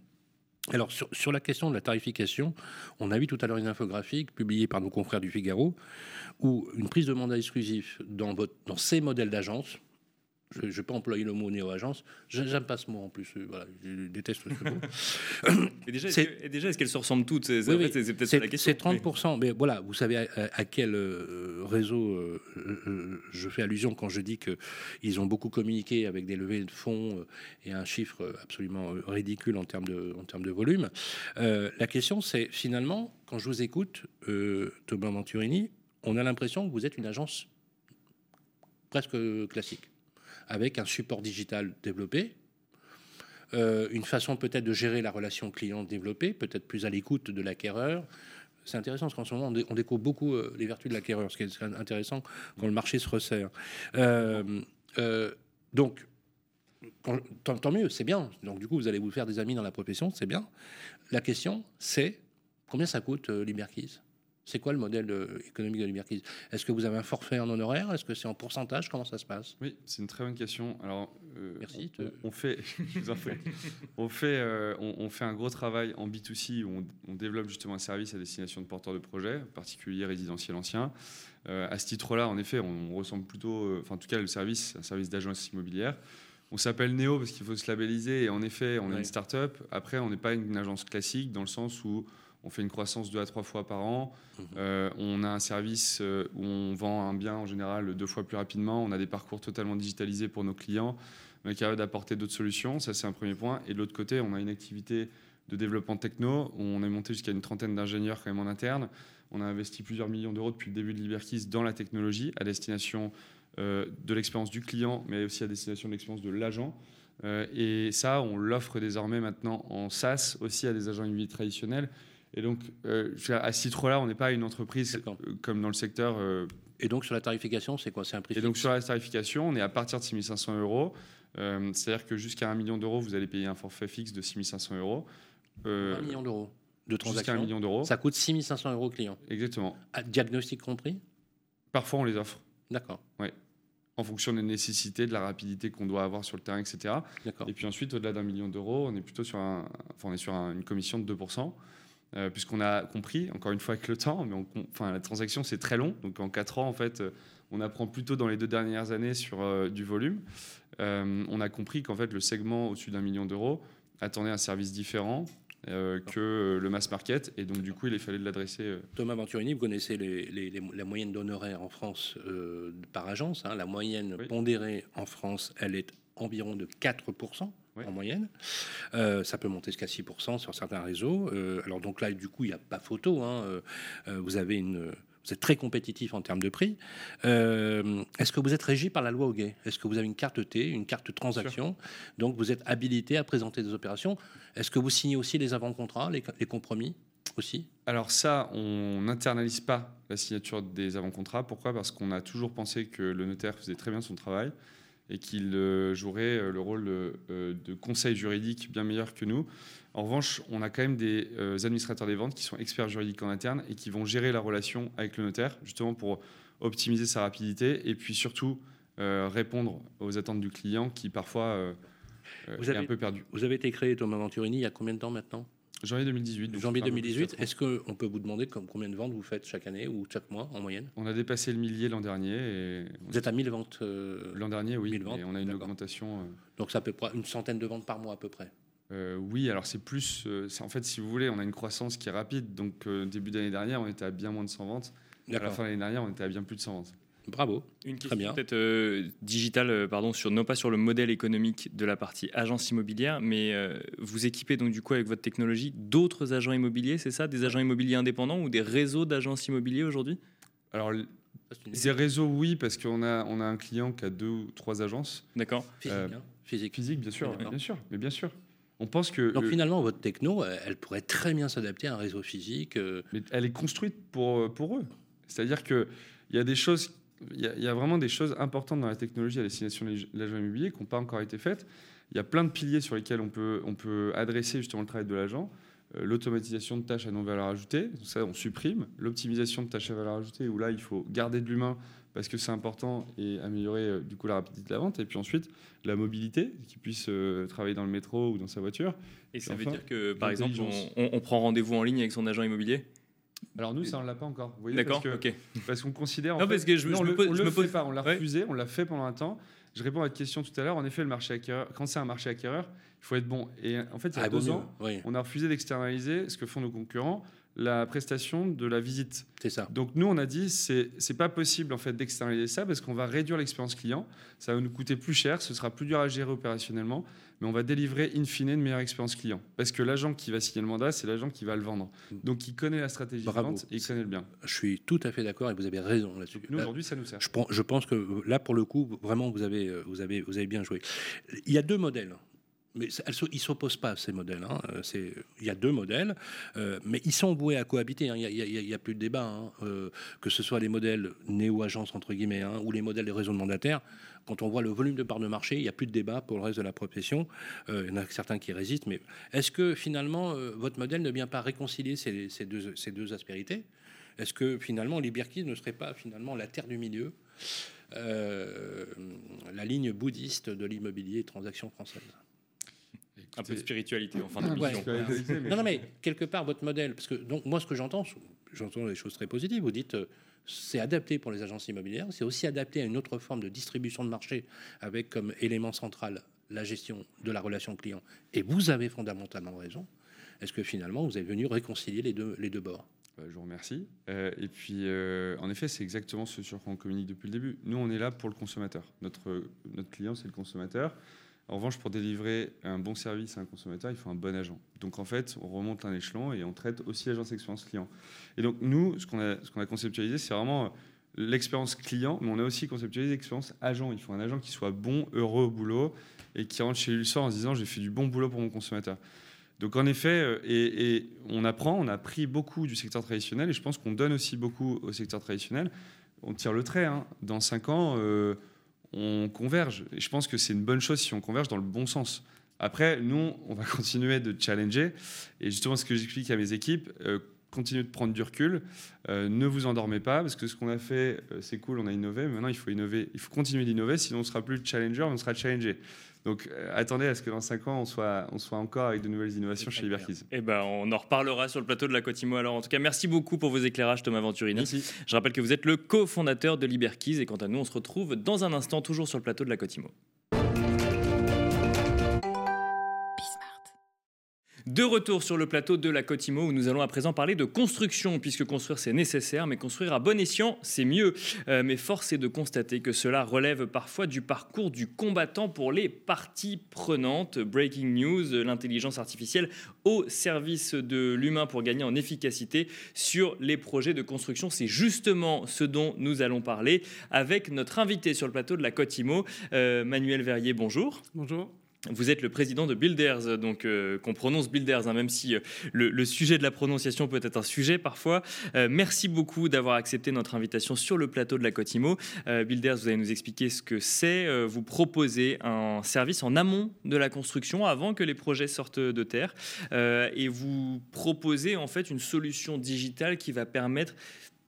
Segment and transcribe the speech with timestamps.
[0.69, 2.54] Alors, sur, la question de la tarification,
[3.00, 5.75] on a vu tout à l'heure une infographie publiée par nos confrères du Figaro
[6.40, 8.36] où une prise de mandat exclusif dans,
[8.68, 9.80] dans ces modèles d'agence,
[10.53, 12.03] je ne vais pas employer le mot néo-agence.
[12.30, 13.34] J'aime pas ce mot en plus.
[13.38, 15.65] Euh, voilà, je déteste ce mot.
[15.88, 18.72] et déjà, est-ce qu'elles se ressemblent toutes C'est peut-être la question.
[18.72, 19.39] C'est 30%.
[19.39, 19.51] Mais...
[19.51, 25.20] voilà, vous savez à, quel euh, réseau euh, je fais allusion quand je dis qu'ils
[25.20, 27.25] ont beaucoup communiqué avec des levées de fonds
[27.65, 30.89] et un chiffre absolument ridicule en termes de, en termes de volume.
[31.38, 34.03] la question, c'est finalement, quand je vous écoute,
[34.86, 35.70] Thomas Venturini,
[36.03, 37.48] on a l'impression que vous êtes une agence
[38.89, 39.17] presque
[39.50, 39.91] classique
[40.51, 42.36] avec un support digital développé,
[43.53, 47.41] euh, une façon peut-être de gérer la relation client développée, peut-être plus à l'écoute de
[47.41, 48.03] l'acquéreur.
[48.65, 51.38] C'est intéressant parce qu'en ce moment, on, découvre beaucoup euh, les vertus de l'acquéreur, ce
[51.38, 52.22] qui est intéressant
[52.60, 53.50] quand le marché se resserre.
[53.96, 55.31] Euh,
[55.74, 56.05] donc,
[57.43, 58.29] tant, mieux, c'est bien.
[58.43, 60.46] Donc, du coup, vous allez vous faire des amis dans la profession, c'est bien.
[61.12, 62.20] La question, c'est
[62.67, 64.01] combien ça coûte l'Iberkeys
[64.45, 67.50] c'est quoi le modèle euh, économique de Liberkeys Est-ce que vous avez un forfait en
[67.50, 67.93] honoraire?
[67.93, 68.89] Est-ce que c'est en pourcentage?
[68.89, 69.55] Comment ça se passe?
[69.62, 70.77] Oui, c'est une très bonne question.
[70.83, 71.91] Alors, euh, Merci.
[72.24, 72.57] On, fait,
[73.98, 77.79] on, fait euh, on, fait un gros travail en B2C où on, développe justement un
[77.79, 80.91] service à destination de porteurs de projets, particuliers résidentiels anciens.
[81.45, 84.83] à ce titre-là, en effet, on, ressemble plutôt, enfin en tout cas, le service, un
[84.83, 85.95] service d'agence immobilière.
[86.53, 89.57] On s'appelle Néo parce qu'il faut se labelliser et en effet, on est une start-up.
[89.71, 92.05] Après, on n'est pas une agence classique dans le sens où
[92.43, 94.13] on fait une croissance deux à trois fois par an.
[94.39, 94.45] Mhm.
[94.57, 98.24] Euh, on a un service euh, où on vend un bien en général deux fois
[98.24, 98.83] plus rapidement.
[98.83, 100.98] On a des parcours totalement digitalisés pour nos clients.
[101.45, 102.79] Est capable d'apporter d'autres solutions.
[102.79, 103.62] Ça, c'est un premier point.
[103.67, 105.10] Et de l'autre côté, on a une activité
[105.50, 106.53] de développement techno.
[106.57, 108.89] On est monté jusqu'à une trentaine d'ingénieurs quand même en interne.
[109.31, 112.43] On a investi plusieurs millions d'euros depuis le début de Liberkis dans la technologie à
[112.43, 113.12] destination
[113.60, 116.75] euh, de l'expérience du client, mais aussi à destination de l'expérience de l'agent.
[117.24, 121.89] Euh, et ça, on l'offre désormais maintenant en SaaS aussi à des agents immobiliers traditionnels.
[122.33, 125.01] Et donc, euh, à ce titre-là, on n'est pas une entreprise
[125.41, 126.17] comme dans le secteur.
[126.79, 128.05] et donc, sur la tarification, c'est quoi?
[128.05, 130.93] C'est un prix Et donc, sur la tarification, on est à partir de 6500 euros.
[131.35, 135.05] C'est-à-dire que jusqu'à 1 million d'euros, vous allez payer un forfait fixe de 6500 euros.
[135.65, 136.50] 1 million d'euros
[136.88, 137.33] de transactions.
[137.33, 137.83] Jusqu'à 1 million d'euros.
[137.83, 139.17] Ça coûte 6500 euros au client.
[139.29, 139.75] Exactement.
[140.07, 141.00] diagnostic compris?
[141.71, 142.39] Parfois, on les offre.
[142.69, 143.01] D'accord.
[143.19, 143.27] Oui.
[143.97, 146.95] En fonction des nécessités, de la rapidité qu'on doit avoir sur le terrain, etc.
[147.47, 150.17] Et puis ensuite, au-delà d'un million d'euros, on est plutôt sur, un, enfin, on est
[150.17, 151.53] sur une commission de 2%.
[152.18, 154.36] Euh, puisqu'on a compris, encore une fois avec le temps, mais
[154.74, 157.01] enfin, la transaction c'est très long, donc en 4 ans en fait,
[157.51, 160.20] on apprend plutôt dans les deux dernières années sur euh, du volume.
[160.82, 163.62] Euh, on a compris qu'en fait le segment au-dessus d'un million d'euros
[164.01, 165.25] attendait un service différent,
[165.68, 167.32] euh, que euh, le mass market.
[167.38, 168.63] Et donc, du coup, il fallait l'adresser.
[168.63, 168.80] Euh.
[168.96, 172.18] Thomas Venturini, vous connaissez la moyenne d'honoraires en France
[172.94, 173.44] par agence.
[173.46, 173.53] Hein.
[173.53, 177.51] la moyenne pondérée en France, elle est environ de 4%.
[177.78, 178.28] En moyenne.
[178.94, 181.30] ça peut monter jusqu'à 6% sur certains réseaux.
[181.66, 183.22] alors donc là, du coup, il n'y a pas photo.
[183.24, 183.62] Hein.
[184.08, 184.92] vous avez une,
[185.25, 186.78] vous êtes très compétitif en termes de prix.
[187.25, 189.56] Euh, est-ce que vous êtes régi par la loi Hoguet?
[189.66, 191.75] Est-ce que vous avez une carte T, une carte transaction?
[192.18, 194.18] Donc vous êtes habilité à présenter des opérations.
[194.56, 196.96] Est-ce que vous signez aussi les avant-contrats, les, compromis
[197.38, 197.68] aussi?
[197.86, 201.46] Alors ça, on n'internalise pas la signature des avant-contrats.
[201.46, 201.74] Pourquoi?
[201.74, 204.51] Parce qu'on a toujours pensé que le notaire faisait très bien son travail
[205.12, 209.46] et qu'il euh, jouerait euh, le rôle de conseil juridique bien meilleur que nous.
[209.94, 213.22] En revanche, on a quand même des euh, administrateurs des ventes qui sont experts juridiques
[213.24, 216.22] en interne et qui vont gérer la relation avec le notaire, justement pour
[216.62, 218.60] optimiser sa rapidité et puis surtout
[219.00, 221.74] euh, répondre aux attentes du client qui parfois euh,
[222.62, 223.25] est un peu perdu.
[223.34, 225.46] Vous avez été créé, Thomas Venturini, il y a combien de temps maintenant?
[225.83, 226.59] Janvier 2018.
[226.59, 227.35] Janvier 2018.
[227.39, 230.50] Est-ce qu'on peut vous demander combien de ventes vous faites chaque année ou chaque mois
[230.53, 230.89] en moyenne?
[230.95, 232.35] On a dépassé le millier l'an dernier.
[232.35, 233.79] Et vous êtes à 1000 ventes
[234.33, 234.95] L'an dernier, oui.
[234.95, 236.27] Et on a une augmentation.
[236.57, 238.51] Donc ça peut une centaine de ventes par mois à peu près
[238.91, 240.25] euh, oui, alors c'est plus.
[240.27, 242.53] Euh, en fait, si vous voulez, on a une croissance qui est rapide.
[242.53, 244.93] Donc, euh, début d'année dernière, on était à bien moins de 100 ventes.
[245.29, 246.93] À la fin de l'année dernière, on était à bien plus de 100 ventes.
[247.31, 247.63] Bravo.
[247.85, 252.29] Une question peut-être digitale, pardon, sur, non pas sur le modèle économique de la partie
[252.33, 253.53] agence immobilière, mais
[253.97, 257.27] vous équipez donc du coup avec votre technologie d'autres agents immobiliers, c'est ça?
[257.27, 260.17] Des agents immobiliers indépendants ou des réseaux d'agences immobiliers aujourd'hui?
[260.73, 260.91] Alors,
[261.67, 264.81] des réseaux, oui, parce qu'on a, on a un client qui a deux ou trois
[264.81, 265.27] agences.
[265.35, 265.65] D'accord.
[265.79, 266.75] Physique, hein Physique.
[266.75, 268.31] Physique, bien sûr, bien sûr, mais bien sûr.
[268.79, 272.23] On pense que donc finalement votre techno, elle pourrait très bien s'adapter à un réseau
[272.23, 272.77] physique.
[272.77, 273.03] Euh.
[273.13, 274.85] Mais elle est construite pour euh, pour eux.
[275.27, 275.88] C'est-à-dire que
[276.31, 276.91] il y a des choses,
[277.34, 280.72] il y, a vraiment des choses importantes dans la technologie à destination de l'agent immobilier
[280.72, 281.66] qui n'ont pas encore été faites.
[282.12, 284.88] Il y a plein de piliers sur lesquels on peut on peut adresser justement le
[284.88, 285.50] travail de l'agent.
[285.96, 288.88] Euh, l'automatisation de tâches à non valeur ajoutée, ça on supprime.
[288.98, 291.78] L'optimisation de tâches à valeur ajoutée, où là il faut garder de l'humain
[292.13, 295.00] parce que c'est important et améliorer euh, du coup la rapidité de la vente.
[295.00, 295.50] Et puis ensuite,
[295.86, 298.94] la mobilité, qui puisse euh, travailler dans le métro ou dans sa voiture.
[299.34, 300.60] Et ça veut dire que, par exemple,
[300.98, 302.84] on, prend rendez-vous en ligne avec son agent immobilier?
[303.57, 304.57] Alors nous, ça on l'a pas encore.
[304.74, 305.03] D'accord.
[305.13, 305.33] Ok.
[305.67, 306.38] Parce qu'on considère.
[306.38, 307.86] non, parce que je, on me, le, pose, pas.
[307.86, 308.45] On l'a refusé.
[308.48, 309.38] On l'a fait pendant un temps.
[309.75, 310.77] Je réponds à votre question tout à l'heure.
[310.77, 312.67] En effet, le marché acquéreur, quand c'est un marché acquéreur,
[313.01, 313.50] il faut être bon.
[313.63, 314.71] Et en fait, il y a ah, deux ans,
[315.05, 317.24] on a refusé d'externaliser ce que font nos concurrents
[317.55, 319.25] la prestation de la visite.
[319.41, 319.67] C'est ça.
[319.72, 322.93] Donc nous, on a dit c'est c'est pas possible en fait d'externaliser ça parce qu'on
[322.93, 324.08] va réduire l'expérience client,
[324.39, 327.03] ça va nous coûter plus cher, ce sera plus dur à gérer opérationnellement,
[327.39, 330.39] mais on va délivrer in fine une meilleure expérience client parce que l'agent qui va
[330.39, 331.91] signer le mandat, c'est l'agent qui va le vendre.
[332.24, 334.25] Donc il connaît la stratégie de vente et il connaît le bien.
[334.43, 336.41] Je suis tout à fait d'accord et vous avez raison là-dessus.
[336.50, 337.20] Nous aujourd'hui, ça nous sert.
[337.20, 340.38] Je pense, je pense que là pour le coup, vraiment vous avez vous avez vous
[340.38, 340.81] avez bien joué.
[341.46, 342.15] Il y a deux modèles
[342.74, 344.46] mais ils ne s'opposent pas, ces modèles.
[344.50, 344.62] Hein.
[344.70, 344.82] Euh,
[345.40, 346.16] il y a deux modèles,
[346.56, 348.10] euh, mais ils sont voués à cohabiter.
[348.10, 348.16] Hein.
[348.16, 349.25] Il n'y a, plus de débat.
[349.25, 349.51] Hein.
[349.63, 349.90] Euh,
[350.22, 353.82] que ce soit les modèles néo-agences, entre guillemets, ou les modèles des réseaux de mandataires.
[354.25, 356.22] Quand on voit le volume de parts de marché, il n'y a plus de débat
[356.22, 357.28] pour le reste de la profession.
[357.68, 358.88] il y en a certains qui résistent.
[358.88, 359.01] Mais
[359.34, 363.63] est-ce que finalement, votre modèle ne vient pas réconcilier ces, deux, aspérités?
[364.20, 367.12] Est-ce que finalement, les ne serait pas finalement la terre du milieu
[367.94, 372.04] la ligne bouddhiste de l'immobilier et transactions françaises
[373.38, 377.07] un peu de spiritualité en fin de Non, non, mais quelque part, votre modèle, parce
[377.07, 378.05] que donc, moi, ce que j'entends,
[378.53, 379.61] j'entends des choses très positives.
[379.61, 380.05] Vous dites, euh,
[380.45, 384.03] c'est adapté pour les agences immobilières, c'est aussi adapté à une autre forme de distribution
[384.03, 384.45] de marché
[384.81, 388.01] avec comme élément central la gestion de la relation client.
[388.33, 389.85] Et vous avez fondamentalement raison.
[390.41, 392.85] Est-ce que finalement, vous avez venu réconcilier les deux, les deux bords?
[393.19, 393.88] Euh, je vous remercie.
[394.09, 394.89] Euh, et puis,
[395.39, 397.57] en effet, c'est exactement ce sur quoi on communique depuis le début.
[397.63, 398.91] Nous, on est là pour le consommateur.
[399.01, 400.93] Notre, notre client, c'est le consommateur.
[401.51, 404.58] En revanche, pour délivrer un bon service à un consommateur, il faut un bon agent.
[404.79, 407.89] Donc en fait, on remonte un échelon et on traite aussi l'agence expérience client.
[408.38, 410.74] Et donc nous, ce qu'on a, qu'on a conceptualisé, c'est vraiment
[411.15, 413.91] l'expérience client, mais on a aussi conceptualisé l'expérience agent.
[413.91, 415.93] Il faut un agent qui soit bon, heureux au boulot
[416.36, 418.29] et qui rentre chez lui le soir en se disant j'ai fait du bon boulot
[418.29, 418.98] pour mon consommateur.
[419.60, 423.53] Donc en effet, euh, et, on apprend, on a pris beaucoup du secteur traditionnel et
[423.53, 425.70] je pense qu'on donne aussi beaucoup au secteur traditionnel.
[426.24, 426.86] On tire le trait.
[426.86, 427.05] Hein.
[427.22, 428.36] Dans cinq ans, euh,
[428.93, 429.86] on converge.
[429.95, 432.24] Et je pense que c'est une bonne chose si on converge dans le bon sens.
[432.60, 434.93] Après, nous, on va continuer de challenger.
[435.39, 437.19] Et justement, ce que j'explique à mes équipes, euh,
[437.51, 438.62] continuez de prendre du recul.
[439.10, 441.88] Euh, ne vous endormez pas, parce que ce qu'on a fait, euh, c'est cool, on
[441.88, 442.24] a innové.
[442.24, 443.10] Mais maintenant, il faut innover.
[443.13, 445.77] Il faut continuer d'innover, sinon on ne sera plus challenger, on sera challengé.
[446.24, 449.08] Donc attendez à ce que dans 5 ans, on soit, on soit encore avec de
[449.08, 450.20] nouvelles innovations chez Liberkeys.
[450.31, 452.36] Eh ben, on en reparlera sur le plateau de la Cotimo.
[452.36, 454.60] Alors, en tout cas, merci beaucoup pour vos éclairages, Thomas Venturini.
[454.60, 454.84] Merci.
[455.08, 457.20] Je rappelle que vous êtes le cofondateur de Liberkeys.
[457.20, 459.50] Et quant à nous, on se retrouve dans un instant, toujours sur le plateau de
[459.50, 459.89] la Cotimo.
[464.68, 467.46] De retour sur le plateau de la Cotimo où nous allons à présent parler de
[467.46, 471.13] construction puisque construire c'est nécessaire mais construire à bon escient c'est mieux.
[471.48, 475.72] Euh, mais force est de constater que cela relève parfois du parcours du combattant pour
[475.72, 477.39] les parties prenantes.
[477.39, 479.50] Breaking news, l'intelligence artificielle
[479.84, 484.50] au service de l'humain pour gagner en efficacité sur les projets de construction.
[484.50, 488.72] C'est justement ce dont nous allons parler avec notre invité sur le plateau de la
[488.72, 490.53] Cotimo, euh, Manuel Verrier.
[490.53, 491.01] Bonjour.
[491.15, 491.51] Bonjour.
[491.89, 495.39] Vous êtes le président de Builders, donc euh, qu'on prononce Builders, hein, même si euh,
[495.73, 498.21] le, sujet de la prononciation peut être un sujet parfois.
[498.53, 501.97] Euh, merci beaucoup d'avoir accepté notre invitation sur le plateau de la Cotimo.
[502.27, 504.45] Builders, vous allez nous expliquer ce que c'est.
[504.45, 509.03] vous proposez un service en amont de la construction, avant que les projets sortent de
[509.03, 509.33] terre,
[509.71, 513.95] et vous proposez en fait une solution digitale qui va permettre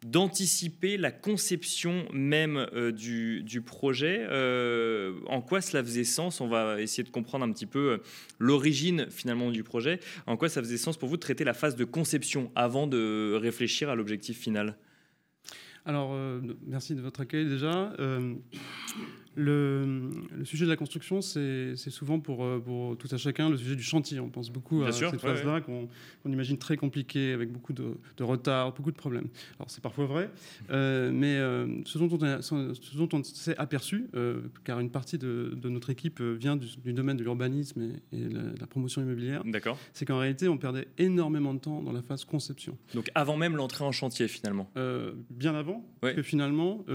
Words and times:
d'anticiper 0.05 0.97
la 0.97 1.11
conception 1.11 2.05
même 2.13 2.67
euh, 2.73 2.91
du, 2.91 3.61
projet. 3.65 4.25
Euh, 4.29 5.13
en 5.27 5.41
quoi 5.41 5.61
cela 5.61 5.83
faisait 5.83 6.03
sens? 6.03 6.41
On 6.41 6.47
va 6.47 6.81
essayer 6.81 7.03
de 7.03 7.09
comprendre 7.09 7.45
un 7.45 7.51
petit 7.51 7.65
peu 7.65 7.91
euh, 7.91 7.97
l'origine 8.39 9.07
finalement 9.09 9.51
du 9.51 9.63
projet. 9.63 9.99
En 10.27 10.37
quoi 10.37 10.49
ça 10.49 10.61
faisait 10.61 10.77
sens 10.77 10.97
pour 10.97 11.09
vous 11.09 11.17
de 11.17 11.21
traiter 11.21 11.43
la 11.43 11.53
phase 11.53 11.75
de 11.75 11.85
conception 11.85 12.51
avant 12.55 12.87
de 12.87 13.37
réfléchir 13.41 13.89
à 13.89 13.95
l'objectif 13.95 14.37
final? 14.37 14.77
Alors, 15.85 16.15
merci 16.65 16.95
de 16.95 17.01
votre 17.01 17.19
accueil 17.19 17.45
déjà. 17.45 17.93
Le, 19.35 20.09
sujet 20.43 20.65
de 20.65 20.69
la 20.69 20.75
construction, 20.75 21.21
c'est 21.21 21.75
souvent 21.89 22.19
pour, 22.19 22.43
euh, 22.43 22.59
pour, 22.59 22.97
tout 22.97 23.07
à 23.11 23.17
chacun 23.17 23.49
le 23.49 23.57
sujet 23.57 23.75
du 23.75 23.83
chantier. 23.83 24.19
On 24.19 24.29
pense 24.29 24.51
beaucoup 24.51 24.83
à 24.83 24.91
cette 24.91 25.19
phase-là 25.19 25.61
qu'on 25.61 25.87
imagine 26.25 26.57
très 26.57 26.77
compliquée, 26.77 27.33
avec 27.33 27.51
beaucoup 27.51 27.73
de, 27.73 27.95
retard, 28.21 28.73
beaucoup 28.73 28.91
de 28.91 28.97
problèmes. 28.97 29.27
Alors 29.59 29.69
c'est 29.69 29.81
parfois 29.81 30.05
vrai, 30.05 30.29
euh, 30.69 31.11
mais 31.11 31.37
euh, 31.37 31.67
ce, 31.85 31.97
dont 31.97 32.09
on, 32.11 32.41
ce, 32.41 32.97
dont 32.97 33.09
on 33.13 33.23
s'est 33.23 33.57
aperçu, 33.57 34.07
car 34.63 34.79
une 34.79 34.91
partie 34.91 35.17
de, 35.17 35.57
notre 35.63 35.89
équipe 35.89 36.21
vient 36.21 36.55
du, 36.55 36.93
domaine 36.93 37.17
de 37.17 37.23
l'urbanisme 37.23 37.81
et, 38.11 38.17
la, 38.17 38.41
la, 38.59 38.67
promotion 38.67 39.01
immobilière, 39.01 39.43
c'est 39.93 40.05
qu'en 40.05 40.19
réalité, 40.19 40.47
on 40.47 40.57
perdait 40.57 40.87
énormément 40.97 41.53
de 41.53 41.59
temps 41.59 41.81
dans 41.81 41.91
la 41.91 42.01
phase 42.01 42.25
conception. 42.25 42.77
Donc 42.93 43.09
avant 43.15 43.37
même 43.37 43.55
l'entrée 43.55 43.83
en 43.83 43.91
chantier, 43.91 44.27
finalement 44.27 44.69
Bien 45.29 45.55
avant, 45.55 45.85
parce 46.01 46.13
que 46.13 46.21
finalement, 46.21 46.85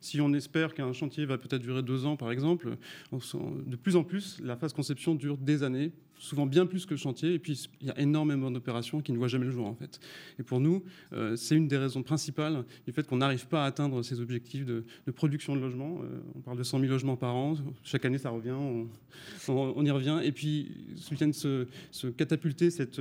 si 0.00 0.20
on 0.20 0.32
espère 0.32 0.74
qu'un 0.74 0.92
chantier 0.92 1.26
va 1.26 1.38
peut-être 1.38 1.62
durer 1.62 1.75
deux 1.82 2.06
ans, 2.06 2.16
par 2.16 2.30
exemple, 2.30 2.76
de 3.12 3.76
plus 3.76 3.96
en 3.96 4.04
plus, 4.04 4.40
la 4.42 4.56
phase 4.56 4.72
conception 4.72 5.14
dure 5.14 5.36
des 5.36 5.62
années, 5.62 5.92
souvent 6.18 6.46
bien 6.46 6.66
plus 6.66 6.86
que 6.86 6.94
le 6.94 6.98
chantier. 6.98 7.34
Et 7.34 7.38
puis, 7.38 7.68
il 7.80 7.88
y 7.88 7.90
a 7.90 7.98
énormément 7.98 8.50
d'opérations 8.50 9.00
qui 9.00 9.12
ne 9.12 9.18
voient 9.18 9.28
jamais 9.28 9.46
le 9.46 9.50
jour, 9.50 9.66
en 9.66 9.74
fait. 9.74 10.00
Et 10.38 10.42
pour 10.42 10.60
nous, 10.60 10.82
euh, 11.12 11.36
c'est 11.36 11.56
une 11.56 11.68
des 11.68 11.76
raisons 11.76 12.02
principales 12.02 12.64
du 12.86 12.92
fait 12.92 13.06
qu'on 13.06 13.18
n'arrive 13.18 13.46
pas 13.46 13.64
à 13.64 13.66
atteindre 13.66 14.02
ces 14.02 14.20
objectifs 14.20 14.64
de, 14.64 14.84
production 15.14 15.54
de 15.56 15.60
logements. 15.60 16.00
Euh, 16.02 16.20
on 16.34 16.40
parle 16.40 16.58
de 16.58 16.62
100 16.62 16.80
000 16.80 16.90
logements 16.90 17.16
par 17.16 17.34
an. 17.34 17.54
Chaque 17.82 18.04
année, 18.04 18.18
ça 18.18 18.30
revient. 18.30 18.56
On, 19.48 19.84
y 19.84 19.90
revient. 19.90 20.20
Et 20.22 20.32
puis, 20.32 20.72
vient 21.12 21.32
se, 21.32 21.66
se 21.90 22.08
catapulter 22.08 22.70
cette, 22.70 23.00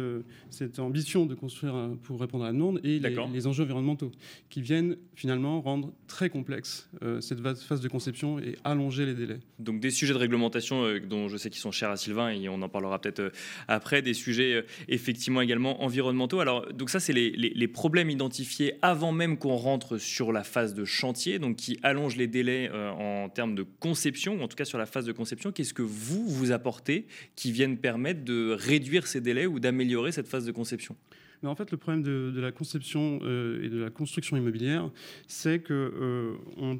cette 0.49 0.79
ambition 0.79 1.25
de 1.25 1.35
construire 1.35 1.91
pour 2.03 2.19
répondre 2.19 2.43
à 2.43 2.47
la 2.47 2.53
demande 2.53 2.79
et 2.83 2.99
les, 2.99 3.47
enjeux 3.47 3.63
environnementaux 3.63 4.11
qui 4.49 4.61
viennent 4.61 4.97
finalement 5.15 5.61
rendre 5.61 5.93
très 6.07 6.29
complexe 6.29 6.89
euh, 7.03 7.21
cette 7.21 7.39
phase 7.57 7.81
de 7.81 7.87
conception 7.87 8.39
et 8.39 8.57
allonger 8.63 9.05
les 9.05 9.13
délais. 9.13 9.39
Donc, 9.59 9.79
des 9.79 9.91
sujets 9.91 10.13
de 10.13 10.19
réglementation 10.19 10.85
dont 11.07 11.27
je 11.27 11.37
sais 11.37 11.49
qu'ils 11.49 11.61
sont 11.61 11.71
chers 11.71 11.89
à 11.89 11.97
Sylvain 11.97 12.29
et 12.29 12.47
on 12.49 12.61
en 12.61 12.69
parlera 12.69 12.99
peut-être 13.05 13.19
euh, 13.19 13.29
après, 13.67 14.01
des 14.01 14.13
sujets 14.13 14.53
euh, 14.53 14.61
effectivement 14.87 15.41
également 15.41 15.83
environnementaux. 15.83 16.39
Alors, 16.39 16.71
donc 16.73 16.89
ça, 16.89 16.99
c'est 16.99 17.13
les, 17.13 17.67
problèmes 17.67 18.09
identifiés 18.09 18.75
avant 18.81 19.11
même 19.11 19.37
qu'on 19.37 19.55
rentre 19.55 19.97
sur 19.97 20.31
la 20.31 20.43
phase 20.43 20.73
de 20.73 20.85
chantier, 20.85 21.39
donc 21.39 21.57
qui 21.57 21.77
allonge 21.83 22.15
les 22.15 22.27
délais 22.27 22.69
euh, 22.71 22.91
en 22.91 23.29
termes 23.29 23.55
de 23.55 23.65
conception, 23.79 24.35
ou 24.35 24.41
en 24.41 24.47
tout 24.47 24.55
cas 24.55 24.65
sur 24.65 24.77
la 24.77 24.85
phase 24.85 25.05
de 25.05 25.11
conception. 25.11 25.51
Qu'est-ce 25.51 25.73
que 25.73 25.81
vous, 25.81 26.27
vous 26.27 26.51
apportez 26.51 27.05
qui 27.35 27.51
viennent 27.51 27.77
permettre 27.77 28.23
de 28.23 28.55
réduire 28.57 29.07
ces 29.07 29.19
délais 29.19 29.45
ou 29.45 29.59
d'améliorer 29.59 30.11
cette 30.11 30.27
phase 30.27 30.45
de 30.45 30.51
conception? 30.51 30.95
Mais 31.43 31.49
en 31.49 31.55
fait, 31.55 31.69
le 31.71 31.77
problème 31.77 32.01
de, 32.01 32.39
la 32.39 32.51
conception 32.51 33.17
et 33.17 33.69
de 33.69 33.77
la 33.77 33.89
construction 33.89 34.37
immobilière, 34.37 34.89
c'est 35.27 35.59
que 35.59 36.37